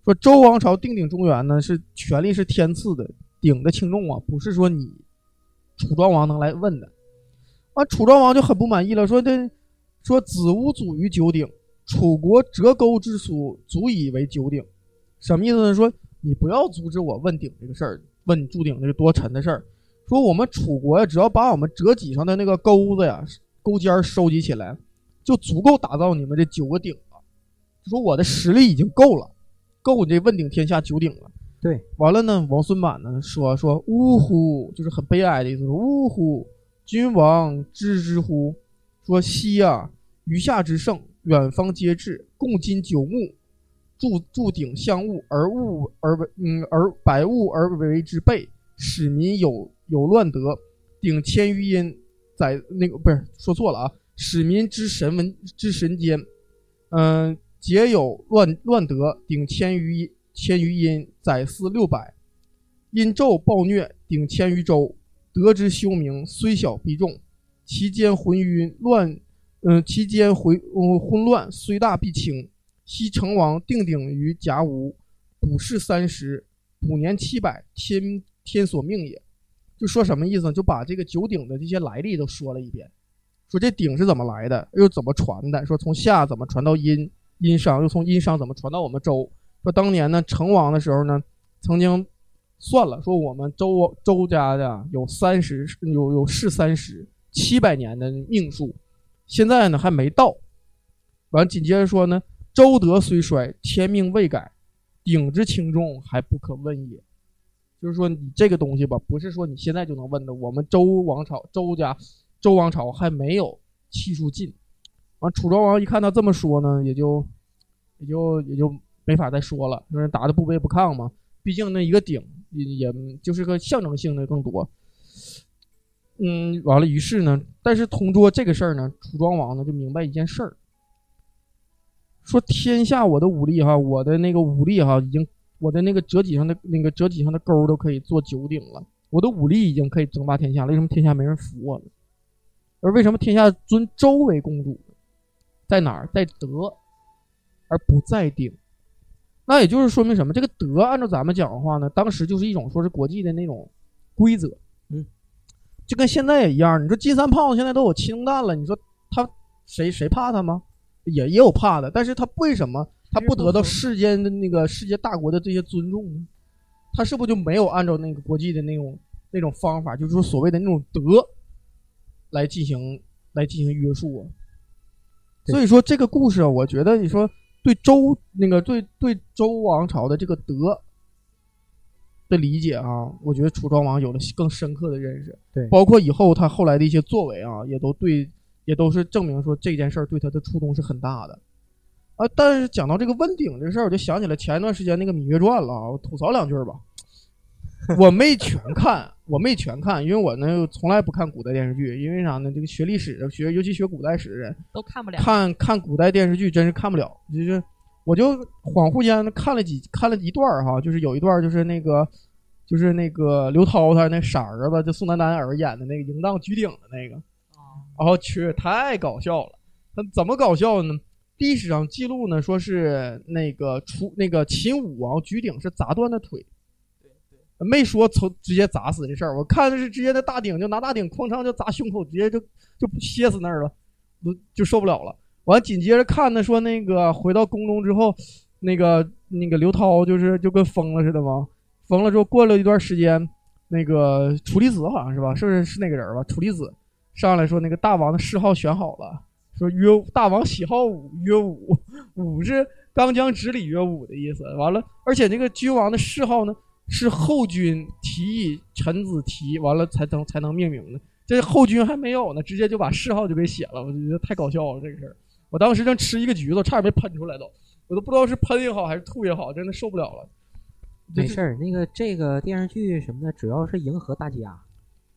[0.04, 3.08] 说周王朝定鼎中原呢，是权力是天赐的，
[3.40, 4.84] 鼎的轻重啊，不是说你
[5.78, 6.88] 楚庄王能来问的。
[7.74, 9.48] 啊，楚庄王就很不满意了，说这
[10.02, 11.46] 说子无祖于九鼎，
[11.86, 14.60] 楚国折钩之属足以为九鼎。
[15.26, 15.74] 什么意思呢？
[15.74, 19.64] 说你不要阻止我问鼎这个事儿，问铸鼎这个多沉的事儿。
[20.08, 23.24] 说我们楚国呀，只要把我们折戟上的那个钩子呀、
[23.60, 24.78] 钩尖儿收集起来，
[25.24, 27.20] 就足够打造你们这九个鼎了。
[27.82, 29.28] 就说我的实力已经够了，
[29.82, 31.28] 够你这问鼎天下九鼎了。
[31.60, 36.46] 对，完了呢，王孙满呢说说呜呼，就是很悲哀的意思，说呜呼，
[36.84, 38.54] 君王知之乎？
[39.04, 39.90] 说昔呀，
[40.26, 43.34] 余下之盛，远方皆至，共今九牧，
[43.98, 50.58] 铸铸鼎相物，而物而为嗯而百物而为之备，使民有有乱德。
[51.00, 51.96] 鼎千余阴，
[52.36, 56.18] 在那个不是说错了啊，使民之神文之神间，
[56.90, 59.22] 嗯、皆有乱乱德。
[59.28, 62.14] 鼎千余千余阴，载祀六百，
[62.90, 64.96] 因纣暴虐，鼎千余州，
[65.32, 67.20] 得之休明，虽小必重。
[67.64, 69.18] 其间浑晕乱，
[69.62, 72.48] 嗯、其间回嗯混乱，虽大必轻。
[72.86, 74.96] 西成王定鼎于甲午，
[75.40, 76.46] 卜筮三十，
[76.80, 79.20] 卜年七百，天天所命也。
[79.76, 80.52] 就说什么意思呢？
[80.52, 82.90] 就把这个九鼎的这些来历都说了一遍，
[83.50, 89.30] 说这鼎是怎么来的，又怎么传的，说从夏怎么传到殷，殷商又从殷商怎么传到我们周。
[89.62, 91.22] 说当年呢，成王的时候呢，
[91.60, 92.06] 曾经
[92.58, 98.74] 算了，说我们周周家的有三十，有有是三十七百年的命数，
[99.26, 100.34] 现在呢还没到。
[101.30, 102.22] 完紧接着说呢，
[102.56, 104.50] 周德虽衰，天命未改，
[105.04, 106.96] 鼎之轻重还不可问也。
[107.82, 110.32] 就是说你这个东西吧，不是说你现在就能问的。
[110.32, 111.94] 我们周王朝周家
[112.40, 114.50] 周王朝还没有气数尽。
[115.18, 117.26] 完，楚庄王一看他这么说呢，也就
[117.98, 121.12] 也就也就没法再说了，说打的不卑不亢嘛。
[121.42, 122.92] 毕竟那一个鼎也也
[123.22, 124.66] 就是个象征性的更多。
[126.16, 130.56] 嗯，完了，于是呢，但是同桌这个事儿呢，楚庄王呢就明白一件事儿，
[132.26, 135.26] 说天下我的武力哈，我的那个武力哈，已经
[135.58, 140.68] 我的那个折戟上的那个折戟上的钩都可以做九鼎了，我的武力已经可以争霸天下了。
[140.68, 141.84] 为什么天下没人服我呢？
[142.80, 144.94] 而为什么天下尊周为公主呢？
[145.68, 146.08] 在哪儿？
[146.12, 146.74] 在德，
[147.68, 148.52] 而不在鼎。
[149.46, 150.32] 那也就是说明什么？
[150.32, 153.70] 这个德，按照咱们讲的话呢，当时就是一种说是国际的那种
[154.16, 154.48] 规则，
[154.90, 155.06] 嗯，
[155.86, 156.82] 就跟现在也一样。
[156.82, 158.76] 你说金三胖子现在都有氢弹了，你说
[159.10, 159.28] 他
[159.64, 160.64] 谁谁怕他吗？
[161.06, 166.26] 也也有怕的，但是他为什么他不得到世间的那个世界大国的这些尊重呢？
[166.94, 168.98] 他是不是就没有按照那个国际的那种
[169.30, 171.00] 那种方法，就是说所谓的那种德
[172.30, 173.00] 来进行
[173.32, 174.22] 来进行约束啊？
[175.44, 177.28] 所以说这个故事啊，我觉得你说
[177.62, 180.54] 对周那个对对周王朝的这个德
[182.28, 185.38] 的理解啊，我觉得楚庄王有了更深刻的认识。
[185.52, 188.28] 对包括以后他后来的一些作为啊，也都对，
[188.66, 191.38] 也都是证明说这件事儿对他的触动是很大的。
[192.16, 196.74] 啊，但是讲到这个问鼎这事儿，我就想起来前一段时间那个《芈月传》了啊，我吐槽两句儿吧。
[198.00, 202.50] 我没全看，我没全看，因为我呢从来不看古代电视剧，因为啥呢？
[202.50, 205.18] 这个学历史的学，尤其学古代史的人，都看不了。
[205.18, 207.62] 看看古代电视剧真是看不了，就是
[208.04, 208.32] 我就
[208.64, 212.08] 恍惚间看了几看了一段儿哈，就是有一段就是那个
[212.66, 217.22] 就是那个刘涛他那傻儿子，就宋丹丹儿演的那个淫荡举鼎的那个，
[217.98, 219.52] 然后去太搞笑了。
[219.94, 220.94] 他怎么搞笑呢？
[221.38, 226.44] 历史上记录呢，说是那个楚那个秦武王举鼎是砸断的腿，
[227.58, 229.36] 没说从直接砸死这事儿。
[229.36, 233.68] 我看的是直接那大鼎就拿大鼎哐当就砸胸口，直接就就歇死那儿了，
[234.24, 235.14] 都就受不了了。
[235.44, 238.14] 完紧接着看呢，说那个回到宫中之后，
[238.60, 241.46] 那个那个刘涛就是就跟疯了似的嘛，
[241.86, 243.28] 疯了之后过了一段时间，
[243.68, 246.24] 那个楚离子好像是吧，是不是是那个人吧？
[246.24, 246.72] 楚离子
[247.16, 249.20] 上来说那个大王的谥号选好了，
[249.58, 251.76] 说曰大王喜好武，曰武，
[252.14, 254.44] 武是刚将直礼曰武的意思。
[254.56, 256.54] 完了，而且这个君王的谥号呢
[256.88, 261.00] 是后君提议，臣子提，完了才能才能命名的。
[261.26, 265.16] 这后君还没有呢，直接就把谥号就给写了，我就觉得太搞笑了这个事儿。
[265.48, 267.50] 我当时正吃一个橘子，差点没喷出来都，
[267.88, 270.28] 我都不知道是喷也好还是吐也好，真的受不了了。
[271.14, 274.60] 没事儿，那个这个电视剧什么的，主要是迎合大家。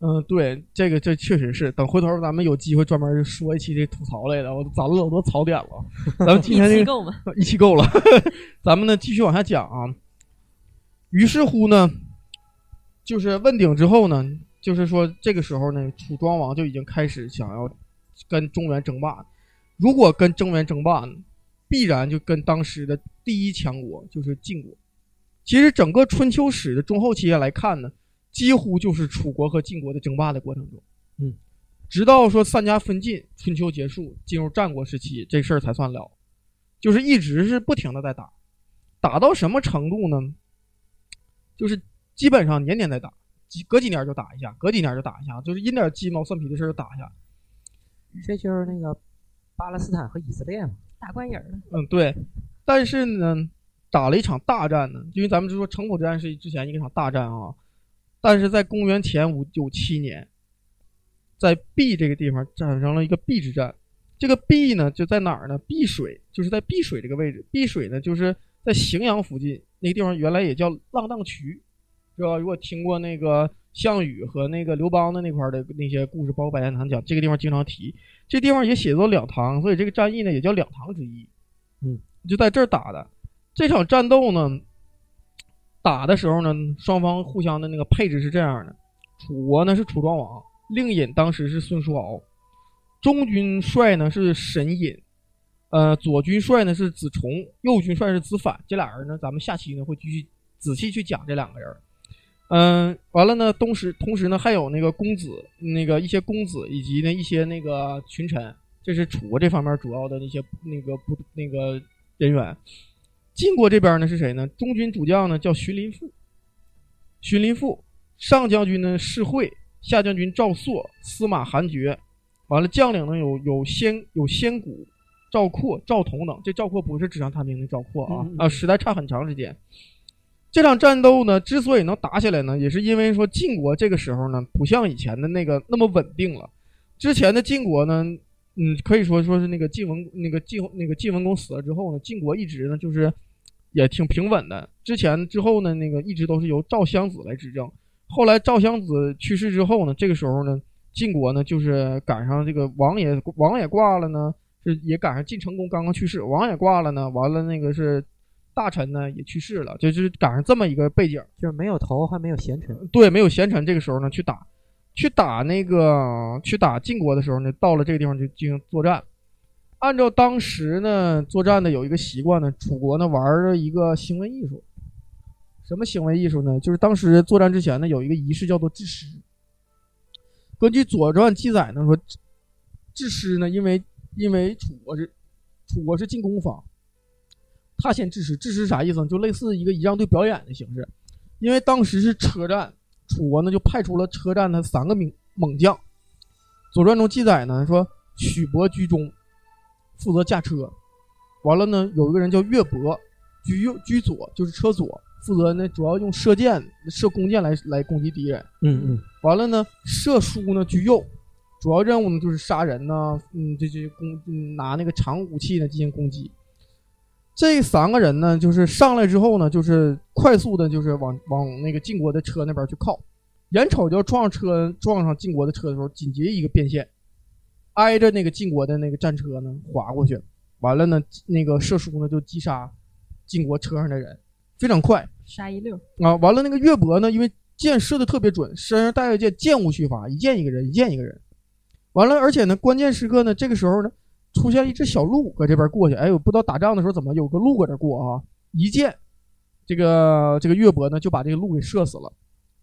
[0.01, 1.71] 嗯，对，这个这确实是。
[1.73, 5.85] 等回头咱们有机会专门说一期这吐槽类的，我攒了老多槽点了。
[6.19, 7.13] 咱们今天这个一期够吗？
[7.35, 7.85] 一期够了，
[8.63, 9.93] 咱们呢继续往下讲啊。
[11.09, 11.89] 于是乎呢，
[13.03, 14.23] 就是问鼎之后呢，
[14.61, 17.69] 就是说这个时候呢，楚庄王就已经开始想要
[18.29, 19.25] 跟中原争霸。
[19.75, 21.13] 如果跟中原争霸呢，
[21.67, 24.71] 必然就跟当时的第一强国就是晋国。
[25.43, 27.91] 其实整个春秋史的中后期来看呢，
[28.31, 30.81] 几乎就是楚国和晋国的争霸的过程中。
[31.17, 31.33] 嗯，
[31.89, 36.11] 直到说三家分晋，春秋结束，进入战国时期，这事儿才算了。
[36.79, 38.31] 就是一直是不停的在打，
[39.01, 40.33] 打到什么程度呢？
[41.57, 41.81] 就是
[42.15, 43.13] 基本上年年在打，
[43.49, 47.11] 几隔几年就打一下，隔几年就打一下，就是因点鸡毛蒜皮的事儿就打一下。
[48.25, 48.97] 这就是那个
[49.57, 50.73] 巴勒斯坦和以色列嘛。
[50.99, 51.59] 打官人了。
[51.71, 52.15] 嗯，对。
[52.63, 53.35] 但是呢，
[53.91, 57.53] 打了一场大战呢，因为咱们就说城濮之战是之前一场大战啊。
[58.21, 60.27] 但是在公元前五九七年，
[61.37, 63.73] 在毕这个地方产生了一个毕之战。
[64.17, 65.57] 这个毕呢，就在哪儿呢？
[65.59, 67.45] 碧水，就是在碧水这个位置。
[67.51, 71.61] 碧水呢，就是在荥阳附近那个地方，原来也叫浪荡渠，
[72.17, 72.37] 是吧？
[72.37, 77.95] 如果听过那个项羽和那个刘邦的那块儿的那些故事，包括百家堂讲，这个地方经常提。
[78.27, 81.29] 这地方也写作两唐，所以这个战役呢也叫两唐之役。
[81.81, 83.09] 嗯，就在这儿打的。
[83.53, 84.59] 这场战斗呢，
[85.81, 88.75] 打的时候呢，双方互相的那个配置是这样的：
[89.19, 90.41] 楚国呢是楚庄王，
[90.75, 92.21] 令尹当时是孙叔敖。
[93.01, 94.93] 中军帅呢是沈隐，
[95.69, 97.29] 呃，左军帅呢是子重，
[97.61, 98.59] 右军帅是子反。
[98.67, 101.69] 这俩人呢，咱们下期呢会继续仔细去讲这两个人。
[102.49, 111.81] 嗯、完了呢，同时同时呢还有那个公子，那个一些公子以及呢一些那个群臣，这是楚国这方面主要的那些那个不那个
[112.17, 112.57] 人员。
[113.39, 114.45] 晋国这边呢是谁呢？
[114.57, 116.11] 中军主将呢叫荀林父，
[117.21, 117.81] 荀林父，
[118.17, 119.49] 上将军呢是会，
[119.81, 121.97] 下将军赵朔，司马韩厥。
[122.49, 124.85] 完了，将领呢有有先有先谷、
[125.31, 126.37] 赵括、赵同等。
[126.43, 129.55] 这赵括不是纸上谈兵的赵括啊嗯嗯啊，时代差很长时间。
[130.51, 136.49] 这场战斗呢，之所以能打起来呢，也是因为说晋国这个时候呢，不像以前的那个那么稳定了。
[136.97, 138.03] 之前的晋国呢，
[138.57, 143.09] 嗯，可以说说是那个晋文那个晋那个晋文公死了之后呢，晋国一直呢就是
[143.71, 144.69] 也挺平稳的。
[144.83, 147.69] 之前之后呢，那个一直都是由赵襄子来执政。
[148.07, 150.59] 后来赵襄子去世之后呢，这个时候呢，
[150.93, 154.33] 晋国呢就是赶上这个王也王也挂了呢，
[154.65, 158.03] 是也赶上晋成公刚刚去世，王也挂了呢，完了那个是
[158.55, 161.21] 大臣呢也去世了，就是赶上这么一个背景。
[161.37, 162.75] 就是没有头还没有贤臣。
[162.91, 164.45] 对，没有贤臣，这个时候呢去打，
[164.95, 169.03] 去打那个去打晋国的时候呢，到了这个地方就进行作战。
[169.79, 174.63] 按照当时呢作战的有一个习惯呢，楚国呢玩了一个行为艺术。
[175.65, 176.59] 什么行为艺术呢？
[176.59, 179.05] 就是当时作战之前呢有一个仪式叫做制师。
[180.59, 181.95] 根据《左传》记载呢说，
[182.93, 183.81] 制师呢因为
[184.17, 185.09] 因为楚国是
[185.67, 186.61] 楚国是进攻方，
[187.77, 188.35] 他先制师。
[188.35, 189.07] 制师啥意思呢？
[189.07, 190.85] 就类似一个仪仗队表演的形式。
[191.39, 192.73] 因为当时是车战，
[193.07, 195.73] 楚国呢就派出了车战的三个猛猛将。
[196.73, 197.87] 《左传》中记载呢说，
[198.17, 199.09] 许伯居中，
[199.99, 200.71] 负责驾车。
[201.43, 202.97] 完了呢，有一个人叫岳伯，
[203.45, 204.85] 居右居左，就是车左，
[205.25, 208.43] 负责呢主要用射箭、射弓箭来来攻击敌人。
[208.61, 211.03] 嗯嗯完了呢，射书呢居右，
[211.61, 216.29] 主要任务呢就是杀人呐、嗯，这这攻嗯拿那个长武器呢进行攻击。
[217.35, 222.99] 这三个人呢，就是上来之后呢，就是快速的，就是往往那个晋国的车那边去靠，
[223.51, 226.85] 眼瞅就要撞上车，撞上晋国的车的时候，紧急一个变线，
[227.79, 230.21] 挨着那个晋国的那个战车呢划过去，
[230.59, 232.69] 完了呢，那个射书呢就击杀
[233.25, 234.19] 晋国车上的人，
[234.59, 235.07] 非常快。
[235.25, 241.21] 杀一溜，啊，完了那个岳伯呢，因为箭射的特别准，身上带着箭，箭无虚发，一箭一个人，一箭一个人。
[241.93, 243.89] 完了，而且呢，关键时刻呢，这个时候呢，
[244.33, 248.93] 出现一只小鹿搁这边过去，哎，我不知道打仗的时候怎么有个鹿搁这过啊，一箭，
[249.65, 252.11] 这个这个岳伯呢就把这个鹿给射死了。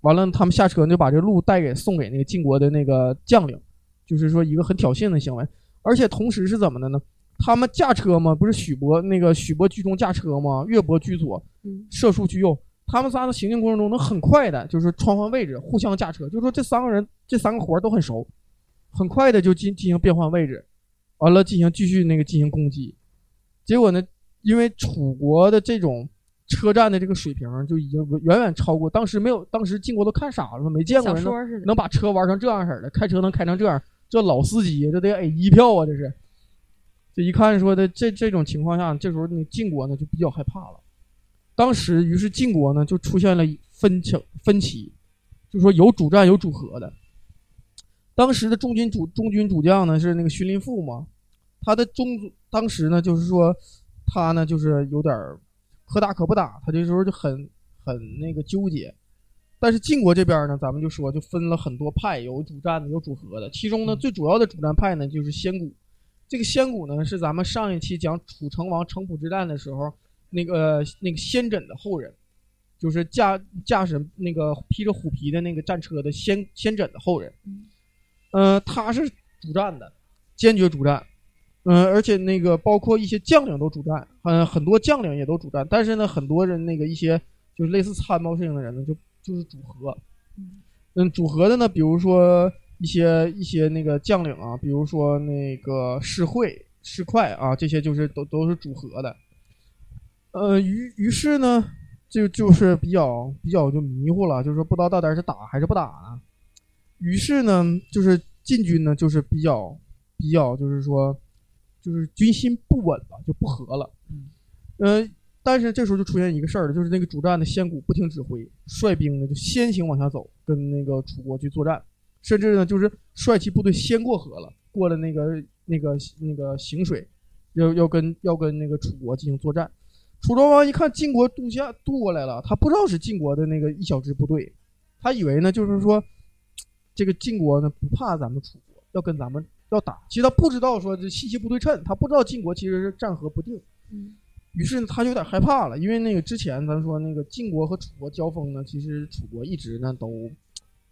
[0.02, 3.58] 完了，他们下车呢就把这鹿带给送给那个晋国的那个将领，
[4.06, 5.46] 就是说一个很挑衅的行为。
[5.82, 6.98] 而且同时是怎么的呢？
[7.38, 10.64] 他们驾车嘛，不是许博那个许博居中驾车吗？
[10.68, 12.58] 岳博居左，嗯，射术居右。
[12.86, 16.24] 他们仨的行进过程中能很快的，就是穿换位置，互相驾车。
[16.28, 18.26] 就是说这三个人这三个活儿都很熟，
[18.92, 20.64] 很快的就进进行变换位置，
[21.18, 22.96] 完了进行继续那个进行攻击。
[23.64, 24.02] 结果呢，
[24.42, 26.08] 因为楚国的这种
[26.46, 36.12] 车站的这个水平就已经远远超过当时没有，当时晋国都看傻了，没见过人能把车玩成这样式儿的，开车能开成这样，这老司机这得 A 一票啊，这是。
[37.14, 40.80] 这一看说的这这种情况下，这时候那晋国呢就比较害怕了。
[41.54, 43.42] 当时于是晋国呢就出现了
[43.72, 44.92] 分歧分歧，
[45.50, 46.92] 就说有主战有主和的。
[48.14, 51.06] 当时的中军主中军主将呢是那个荀林父嘛，
[51.62, 52.06] 他的中
[52.50, 53.56] 当时呢就是说
[54.06, 55.14] 他呢就是有点
[55.86, 57.48] 可打可不打，他这时候就很
[57.82, 58.94] 很那个纠结。
[59.58, 63.48] 但是晋国这边呢，咱们就说就分了很多派，有主战的，有主和的。
[63.50, 65.72] 其中呢，最主要的主战派呢就是先谷。
[66.28, 69.92] 这个先谷呢是咱们上一期讲楚成王城濮之战的时候，
[70.30, 72.12] 那个那个先轸的后人，
[72.78, 77.32] 就是驾驾驶那个披着虎皮的那个战车的先先轸的后人。
[78.32, 79.08] 呃，他是
[79.40, 79.90] 主战的，
[80.34, 81.02] 坚决主战。
[81.68, 85.66] 嗯、而且那个包括一些将领都主战，嗯、很多将领也都主战。
[85.68, 87.20] 但是呢，很多人那个一些
[87.56, 89.96] 就是类似参谋性的人呢，就就是组合。
[90.94, 99.16] 嗯，组合的呢，比如说一些一些那个将领啊，比如说那个士会、士快啊，这些就是都都是组合的。
[100.32, 101.64] 呃，于于是呢，
[102.08, 106.20] 就就是比较比较就迷糊了，就是说不知道到底是打还是不打呢。
[106.98, 109.78] 于是呢，就是晋军呢，就是比较
[110.16, 111.18] 比较就是说，
[111.82, 113.90] 就是军心不稳了，就不和了。
[114.10, 114.30] 嗯，
[114.78, 115.08] 呃，
[115.46, 121.80] 但是这时候就出现一个事儿了，就是那个主战的先谷不听指挥，率兵呢就先行往下走，跟那个楚国去作战，
[122.20, 127.06] 甚至呢就是率其部队先过河了，过了那个那个那个行水，
[127.52, 129.70] 要要跟要跟那个楚国进行作战。
[130.20, 134.52] 楚庄王一看晋国渡下渡过来了，他不知道是晋国的那个一小支部队，
[135.00, 136.02] 他以为呢就是说，
[136.92, 139.96] 这个晋国呢不怕咱们楚国，要跟咱们要打。
[140.10, 143.54] 其实他不知道说这信息不对称，他不知道晋国其实是战和不定。
[143.92, 144.16] 嗯
[144.56, 150.10] 于是，他就有点害怕了，因为那个之前咱说那个晋国和楚国交锋呢，其实楚国一直呢都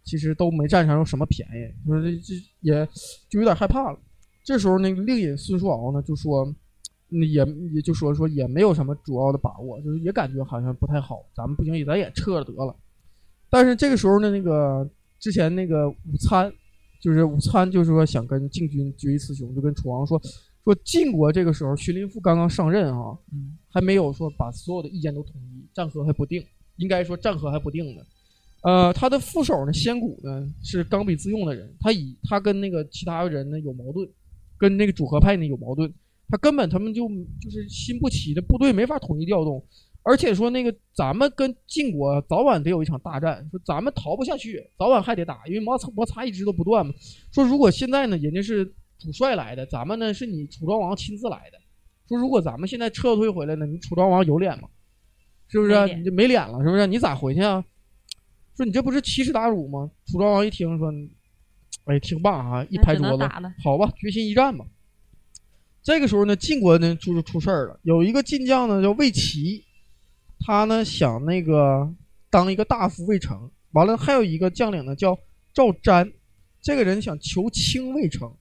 [0.03, 2.87] 其实都没占上什么便宜，说这这也
[3.27, 3.99] 就有点害怕了。
[4.43, 6.45] 这时候那个令尹孙叔敖呢就说，
[7.09, 12.75] 嗯也也就说说也没有什么主要的把握，就是也感觉好像不太好，咱们不行也，咱也撤了得了。
[13.49, 14.87] 但是这个时候呢，那个
[15.19, 16.53] 之前那个午餐，
[17.01, 20.21] 就是午餐，就是说想跟晋军决一雌雄，就跟楚王说
[20.65, 26.43] 说晋国这个时候荀林父刚刚上任啊，嗯，还没有说把所有的意见都统一，战和还不定，
[26.77, 28.01] 应该说战和还不定呢。
[28.63, 34.09] 呃，他的副手呢，先谷呢是刚愎自用的人，他以他跟那个其他人呢有矛盾，
[34.57, 35.93] 跟那个主和派呢有矛盾，
[36.29, 37.07] 他根本他们就
[37.39, 39.63] 就是心不齐的部队没法统一调动，
[40.01, 46.91] 而且说那个咱们跟晋国早晚得有一场大战，说咱们逃不下去，早晚还得打，因为摩擦摩擦一直都不断嘛。
[47.31, 51.59] 说如果现在呢，人家是主帅来的，咱们呢是你楚庄王亲自来的，
[52.07, 54.69] 说如果咱们现在撤退回来呢，你楚庄王有脸吗？
[55.47, 55.85] 是不是啊？
[55.85, 56.87] 你就没脸了，是不是？
[56.87, 57.63] 你咋回去啊？
[58.57, 59.91] 说你这不是奇耻大辱吗？
[60.07, 60.91] 楚庄王一听说，
[61.85, 63.29] 哎，听罢啊，一拍桌子，
[63.63, 64.65] 好吧，决心一战吧。
[65.83, 69.63] 这个时候呢，晋国呢就是出事儿了，有一个晋将呢叫魏齐，
[70.39, 71.93] 他呢想那个
[72.31, 75.15] 当一个大夫魏成，完了还有一个将领呢叫
[75.53, 76.11] 赵瞻，
[76.59, 78.35] 这个人想求卿魏成，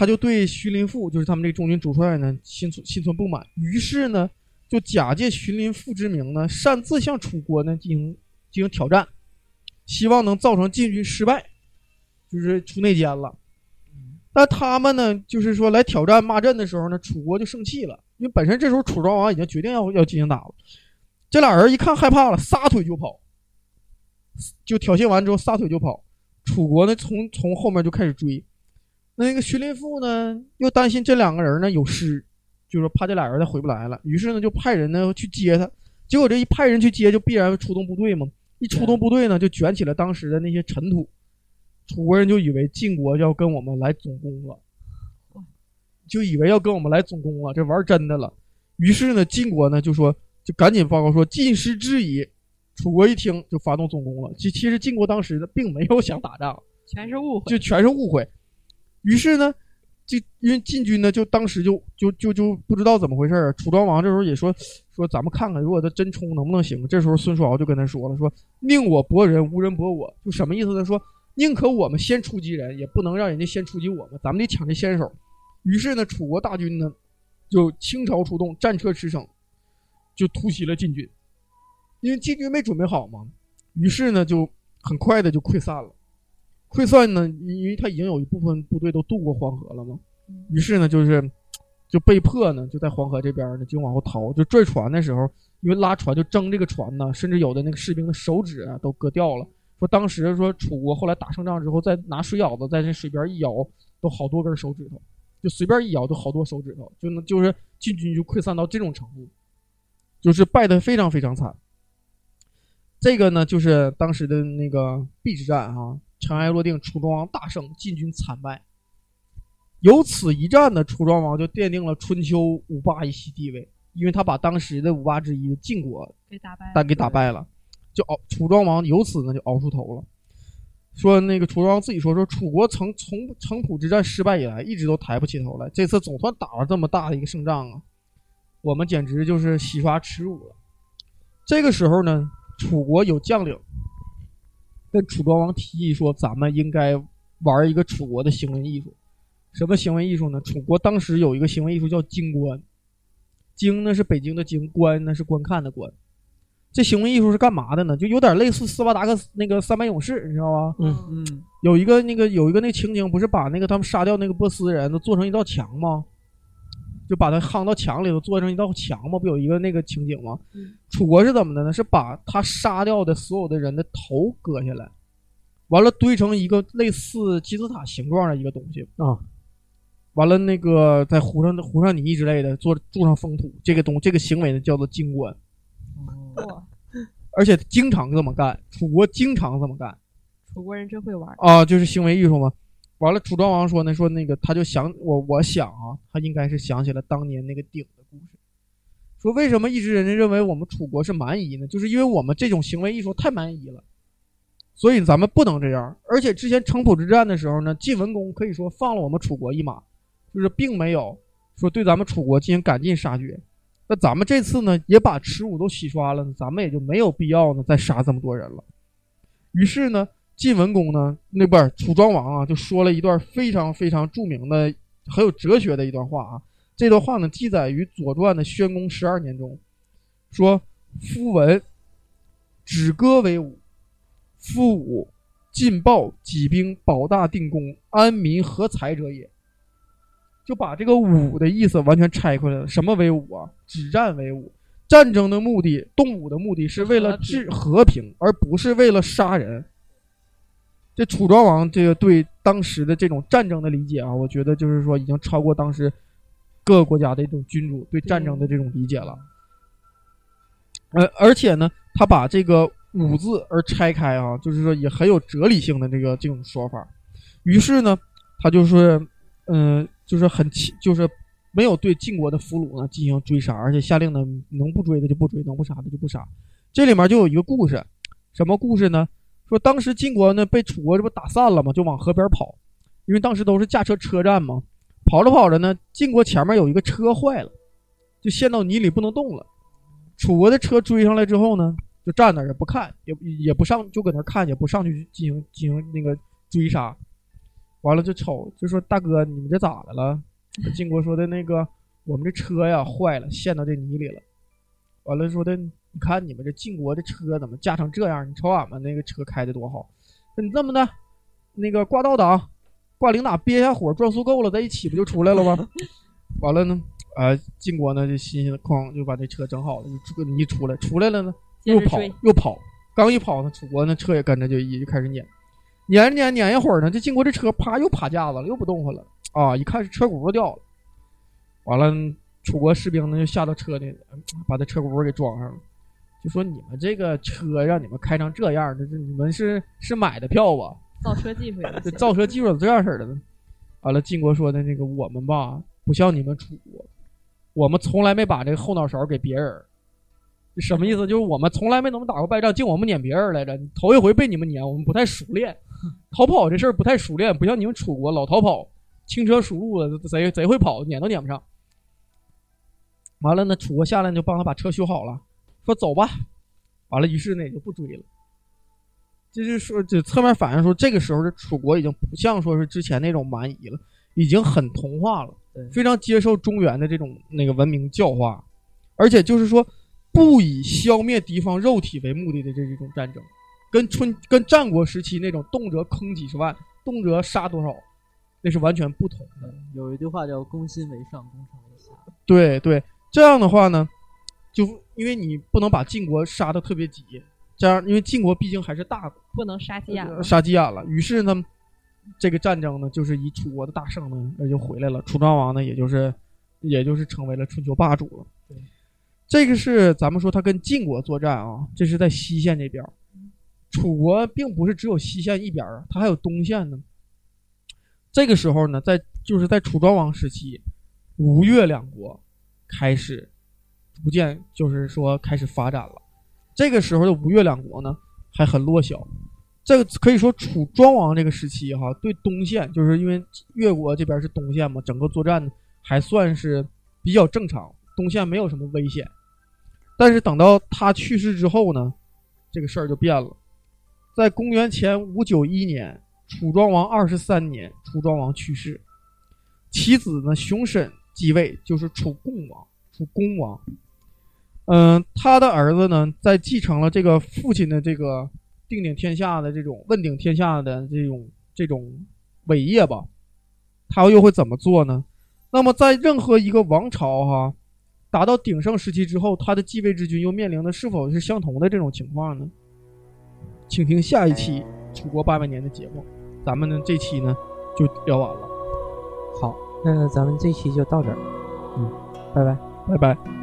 [0.00, 4.30] 他就对徐林父，就是他们这个中军主帅呢心存心存不满，于是呢
[4.66, 8.16] 就假借徐林父之名呢，擅自向楚国呢进行
[8.50, 9.06] 进行挑战，
[9.84, 11.44] 希望能造成晋军失败，
[12.30, 13.38] 就是出内奸了。
[14.32, 20.54] 但他们呢，就是说来挑战骂阵的时候呢，楚国就生气了，因为本身这时候楚庄王已经决定要要进行打了。
[21.28, 23.20] 这俩人一看害怕了，撒腿就跑，
[24.64, 26.02] 就挑衅完之后撒腿就跑。
[26.46, 28.42] 楚国呢，从从后面就开始追。
[29.26, 32.24] 那个徐林父呢，又担心这两个人呢有失，
[32.68, 35.70] 就是怕这俩人他回不来了，于是呢就派人呢去接他。
[36.08, 38.26] 结果这一派人去接，就必然出动部队嘛。
[38.60, 41.08] 一出动部队呢，就卷起了当时的那些尘土。
[41.86, 44.58] 楚国人就以为晋国要跟我们来总攻了，
[46.08, 48.32] 就以为要跟我们来总攻了，这玩真的了。
[48.76, 50.14] 于是呢，晋国呢就说，
[50.44, 52.26] 就赶紧报告说晋师之矣。
[52.76, 54.32] 楚国一听就发动总攻了。
[54.38, 58.26] 其其实晋国当时呢并没有想打仗，全是误会，就全是误会。
[59.02, 59.52] 于是呢，
[60.04, 63.52] 就因为晋军呢就当时就就就就不知道怎么回事儿。
[63.54, 64.54] 楚庄王这时候也说
[64.94, 66.86] 说咱们看看，如果他真冲能不能行。
[66.88, 70.84] 这时候孙叔敖就跟他说了，说宁我搏人，无人搏我，就什么意思呢？
[70.84, 71.00] 说
[71.34, 75.10] 宁可我们先出击人，也不能让人家先出击我们，咱们得抢这先手。
[75.62, 76.92] 于是呢，楚国大军呢
[77.48, 79.26] 就倾巢出动，战车驰骋，
[80.16, 81.08] 就突袭了晋军。
[82.00, 83.26] 因为晋军没准备好嘛，
[83.74, 84.48] 于是呢就
[84.82, 85.94] 很快的就溃散了。
[86.70, 89.98] 溃散呢，因为他已经有一部分部队都渡过黄河了嘛，
[90.50, 91.30] 于是呢就是
[91.88, 94.32] 就被迫呢就在黄河这边呢就往后逃。
[94.32, 95.28] 就拽船的时候，
[95.60, 99.46] 因为拉船就争这个船呢，甚至有的那个士兵的手指啊都割掉了。
[99.80, 103.68] 说当时说楚国后来打胜仗之后，再拿水舀子在那水边一舀，
[104.00, 105.00] 都好多根手指头，
[105.42, 109.26] 就随便一舀都好多手指头，就能就是进军就溃散到这种程度，
[110.20, 111.52] 就是败得非常非常惨。
[113.00, 118.62] 这个呢，就是当时的那个壁之战哈，尘埃落定，楚庄王大胜，晋军惨败。
[119.80, 126.72] 由此一战呢，楚庄王就奠定了春秋五霸一席地位，因为他把当时的五霸之一的晋国给打败了。
[126.74, 127.46] 但给打败了，
[127.94, 130.04] 就熬楚庄王由此呢就熬出头了。
[130.94, 137.80] 说那个楚庄王自己说说，楚国从从城濮之战失败以来，一直都抬不起头来，这次总算打了这么大的一个胜仗啊，
[138.60, 140.54] 我们简直就是洗刷耻辱了。
[141.46, 142.30] 这个时候呢。
[142.60, 143.58] 楚国有将领
[144.92, 146.94] 跟楚庄王提议说：“咱们应该
[147.40, 148.92] 玩一个楚国的行为艺术。
[149.52, 150.40] 什么行为艺术呢？
[150.42, 152.60] 楚国当时有一个行为艺术叫京观，
[153.56, 155.90] 京呢是北京的京，观呢是观看的观。
[156.72, 157.96] 这行为艺术是干嘛的呢？
[157.96, 160.76] 就有点类似斯巴达克那个三百勇士，你知道吧？
[160.78, 166.04] 嗯嗯，有一个那个有一个那情景，不是把那个他们杀掉那个波斯人都做成一道墙吗？
[167.10, 169.18] 就把他夯到墙里头，做成一道墙嘛？
[169.18, 170.38] 不有一个那个情景吗？
[170.90, 171.72] 楚国是怎么的呢？
[171.72, 174.88] 是把他杀掉的所有的人的头割下来，
[175.66, 179.18] 完了堆成一个类似金字塔形状的一个东西啊，
[180.12, 185.34] 完了那个再糊上糊上泥之类的，做筑上封土，这个东这个行为呢叫做京官。
[186.36, 186.62] 哦，
[187.36, 189.98] 而且经常这么干，楚国经常这么干
[190.54, 191.34] 楚国人真会玩。
[191.38, 192.52] 啊，就是行为艺术嘛。
[193.00, 198.22] 完了，楚庄王说呢，说那个他就想我，我想啊，他应该是想起了当年那个鼎的故事，
[199.22, 201.66] 说为什么一直人家认为我们楚国是蛮夷呢？
[201.66, 203.82] 就是因为我们这种行为艺术太蛮夷了，
[204.74, 205.96] 所以咱们不能这样。
[206.10, 209.82] 而且之前城濮之战的时候呢，晋文公可以说放了我们楚国一马，
[210.34, 211.18] 就是并没有
[211.56, 213.40] 说对咱们楚国进行赶尽杀绝。
[213.88, 218.62] 那咱们这次呢，也把耻辱都洗刷了，咱们也就没有必要呢再杀这么多人了。
[219.52, 220.06] 于是呢。
[220.40, 224.74] 晋文公呢，那不是楚庄王啊，就说了一段非常非常著名的、
[225.04, 226.40] 很有哲学的一段话啊。
[226.74, 229.58] 这段话呢，记载于《左传》的宣公十二年中，
[230.32, 230.58] 说
[231.12, 231.60] ：“夫文，
[232.64, 233.58] 止戈为武；
[234.38, 235.06] 夫武，
[235.52, 239.28] 进暴己兵，保大定公，安民和财者也。”
[240.48, 242.66] 就把这个武的意思完全拆开了。
[242.66, 243.52] 什么为武啊？
[243.66, 244.50] 止战为武。
[244.88, 249.62] 战争的目的，动武的目的是为了治和平，而不是为了杀人。
[251.00, 255.90] 这楚庄王这个对当时的这种战争的理解啊，我觉得就是说已经超过当时
[256.62, 259.18] 各个国家的一种君主对战争的这种理解了。
[260.90, 266.86] 呃，而且呢，他把这个“五”字而拆开啊，就是说也很有哲理性的这个这种说法。
[267.44, 267.98] 于是呢，
[268.40, 269.00] 他就是
[269.46, 271.08] 嗯，就是很气，就是
[271.50, 274.20] 没有对晋国的俘虏呢进行追杀，而且下令呢，
[274.50, 276.22] 能不追的就不追，能不杀的就不杀。
[276.74, 277.82] 这里面就有一个故事，
[278.34, 279.08] 什么故事呢？
[279.50, 281.72] 说当时晋国呢被楚国这不打散了吗？
[281.72, 282.56] 就往河边跑，
[283.06, 284.62] 因为当时都是驾车车战嘛。
[285.06, 287.50] 跑着跑着呢，晋国前面有一个车坏了，
[288.20, 289.44] 就陷到泥里不能动了。
[290.16, 291.74] 楚国的车追上来之后呢，
[292.06, 296.16] 就站那儿也不看，也也不上，就搁那看，也不上去进行进行那个
[296.48, 296.96] 追杀。
[297.80, 300.22] 完了就瞅，就说大哥，你们这咋的了？
[300.76, 301.66] 晋国说的那个，
[302.04, 304.22] 我们这车呀坏了，陷到这泥里了。
[305.02, 305.58] 完了说的。
[305.92, 308.28] 你看你们这晋国的车怎么驾成这样？
[308.28, 309.88] 你瞅俺们那个车开的多好。
[310.34, 310.88] 说你这么的，
[311.54, 312.48] 那个挂倒档，
[312.96, 315.68] 挂零打憋下火，转速够了，再一起不就出来了吗？
[316.40, 316.80] 完了呢，
[317.16, 321.34] 呃，晋国呢就新鲜的哐就把这车整好了，就出你一出来，出来了呢
[321.64, 322.56] 又跑又跑，
[322.94, 325.26] 刚一跑呢，楚国那车也跟着就一就开始撵，
[325.88, 329.56] 撵着撵撵一会儿呢，这晋国这车啪又趴架子了，又不动弹了啊！
[329.56, 330.62] 一看是车轱辘掉了，
[331.64, 331.92] 完了
[332.44, 335.58] 楚国士兵呢就下到车里，嗯把这车轱辘给装上了，
[336.22, 340.76] 就说你们这个车让你们开成这样，这这你们是是买的票吧？
[341.02, 343.20] 造车技术这造车技术这样式儿的呢？
[343.80, 346.84] 完了，晋国说的那个我们吧，不像你们楚国，
[347.54, 349.50] 我们从来没把这个后脑勺给别人。
[350.54, 351.06] 这什么意思？
[351.06, 353.58] 就是我们从来没怎么打过败仗，净我们撵别人来着。
[353.74, 355.56] 头一回被你们撵，我们不太熟练，
[356.10, 358.68] 逃跑这事儿不太熟练，不像你们楚国老逃跑，
[359.06, 361.42] 轻车熟路的，贼贼会跑，撵都撵不上。
[363.20, 365.18] 完了呢，楚国下来就帮他把车修好了，
[365.70, 366.08] 说走吧。
[366.88, 368.02] 完了，于是呢也就不追了。
[369.30, 373.78] 这就是说，这侧面反映说，这个时候的楚国已经不像说是之前那种蛮夷了，
[374.14, 375.32] 已经很同化了，
[375.72, 378.44] 非常接受中原的这种那个文明教化，
[378.96, 379.64] 而且就是说，
[380.10, 383.22] 不以消灭敌方肉体为目的的这一种战争，
[383.70, 386.52] 跟春跟战国时期那种动辄坑几十万，
[386.84, 387.72] 动辄杀多少，
[388.42, 389.54] 那是完全不同的。
[389.76, 391.92] 有一句话叫“攻心为上，攻城为下
[392.26, 393.88] 对对，这样的话呢，
[394.52, 394.66] 就
[395.00, 397.02] 因为你不能把晋国杀的特别急，
[397.56, 399.22] 这样因为晋国毕竟还是大国。
[399.32, 400.84] 不能杀鸡眼呃杀鸡眼了。
[400.84, 401.42] 于是呢，
[402.18, 405.00] 这个战争呢，就是以楚国的大胜呢，那就回来了。
[405.02, 406.12] 楚庄王呢，也就是
[406.60, 408.26] 也就是成为了春秋霸主了。
[408.46, 408.58] 对，
[409.26, 412.92] 这个是咱们说他跟晋国作战啊，这是在西线这边儿。
[413.70, 416.78] 楚国并不是只有西线一边儿啊，它还有东线呢。
[418.12, 420.60] 这个时候呢，在就是在楚庄王时期，
[421.16, 422.22] 吴越两国
[422.68, 423.29] 开始
[424.02, 426.02] 逐渐就是说开始发展了。
[426.54, 427.96] 这个时候的吴越两国呢，
[428.34, 429.06] 还很弱小。
[429.62, 433.22] 这个可以说楚庄王这个时期哈，对东线就是因为
[433.54, 435.50] 越国这边是东线嘛，整个作战
[435.82, 436.66] 还算是
[437.02, 439.06] 比较正常，东线没有什么危险。
[439.96, 441.92] 但是等到他去世之后呢，
[442.50, 443.36] 这个事儿就变了。
[444.16, 448.80] 在公元前五九一年，楚庄王二十三年，楚庄王去世，
[449.70, 453.60] 其子呢熊审继位，就是楚共王，楚公王。
[454.66, 458.28] 嗯、他的儿子呢，在继承了这个父亲的这个
[458.68, 461.92] 定鼎天下的这种问鼎天下的这种这种
[462.46, 463.04] 伟业吧，
[463.88, 465.04] 他又会怎么做呢？
[465.50, 467.52] 那么在任何一个王朝哈
[468.10, 472.48] 达到鼎盛时期之后，他的继位之君又面临的是否是相同的这种情况呢？
[473.68, 474.62] 请听下一期
[474.94, 476.04] 《楚国八百年》的节目，
[476.44, 477.36] 咱们呢这期呢
[477.76, 478.48] 就聊完了，
[479.40, 481.18] 好，那咱们这期就到这儿，
[481.76, 481.90] 嗯，
[482.34, 482.56] 拜拜。
[482.88, 483.39] 拜拜。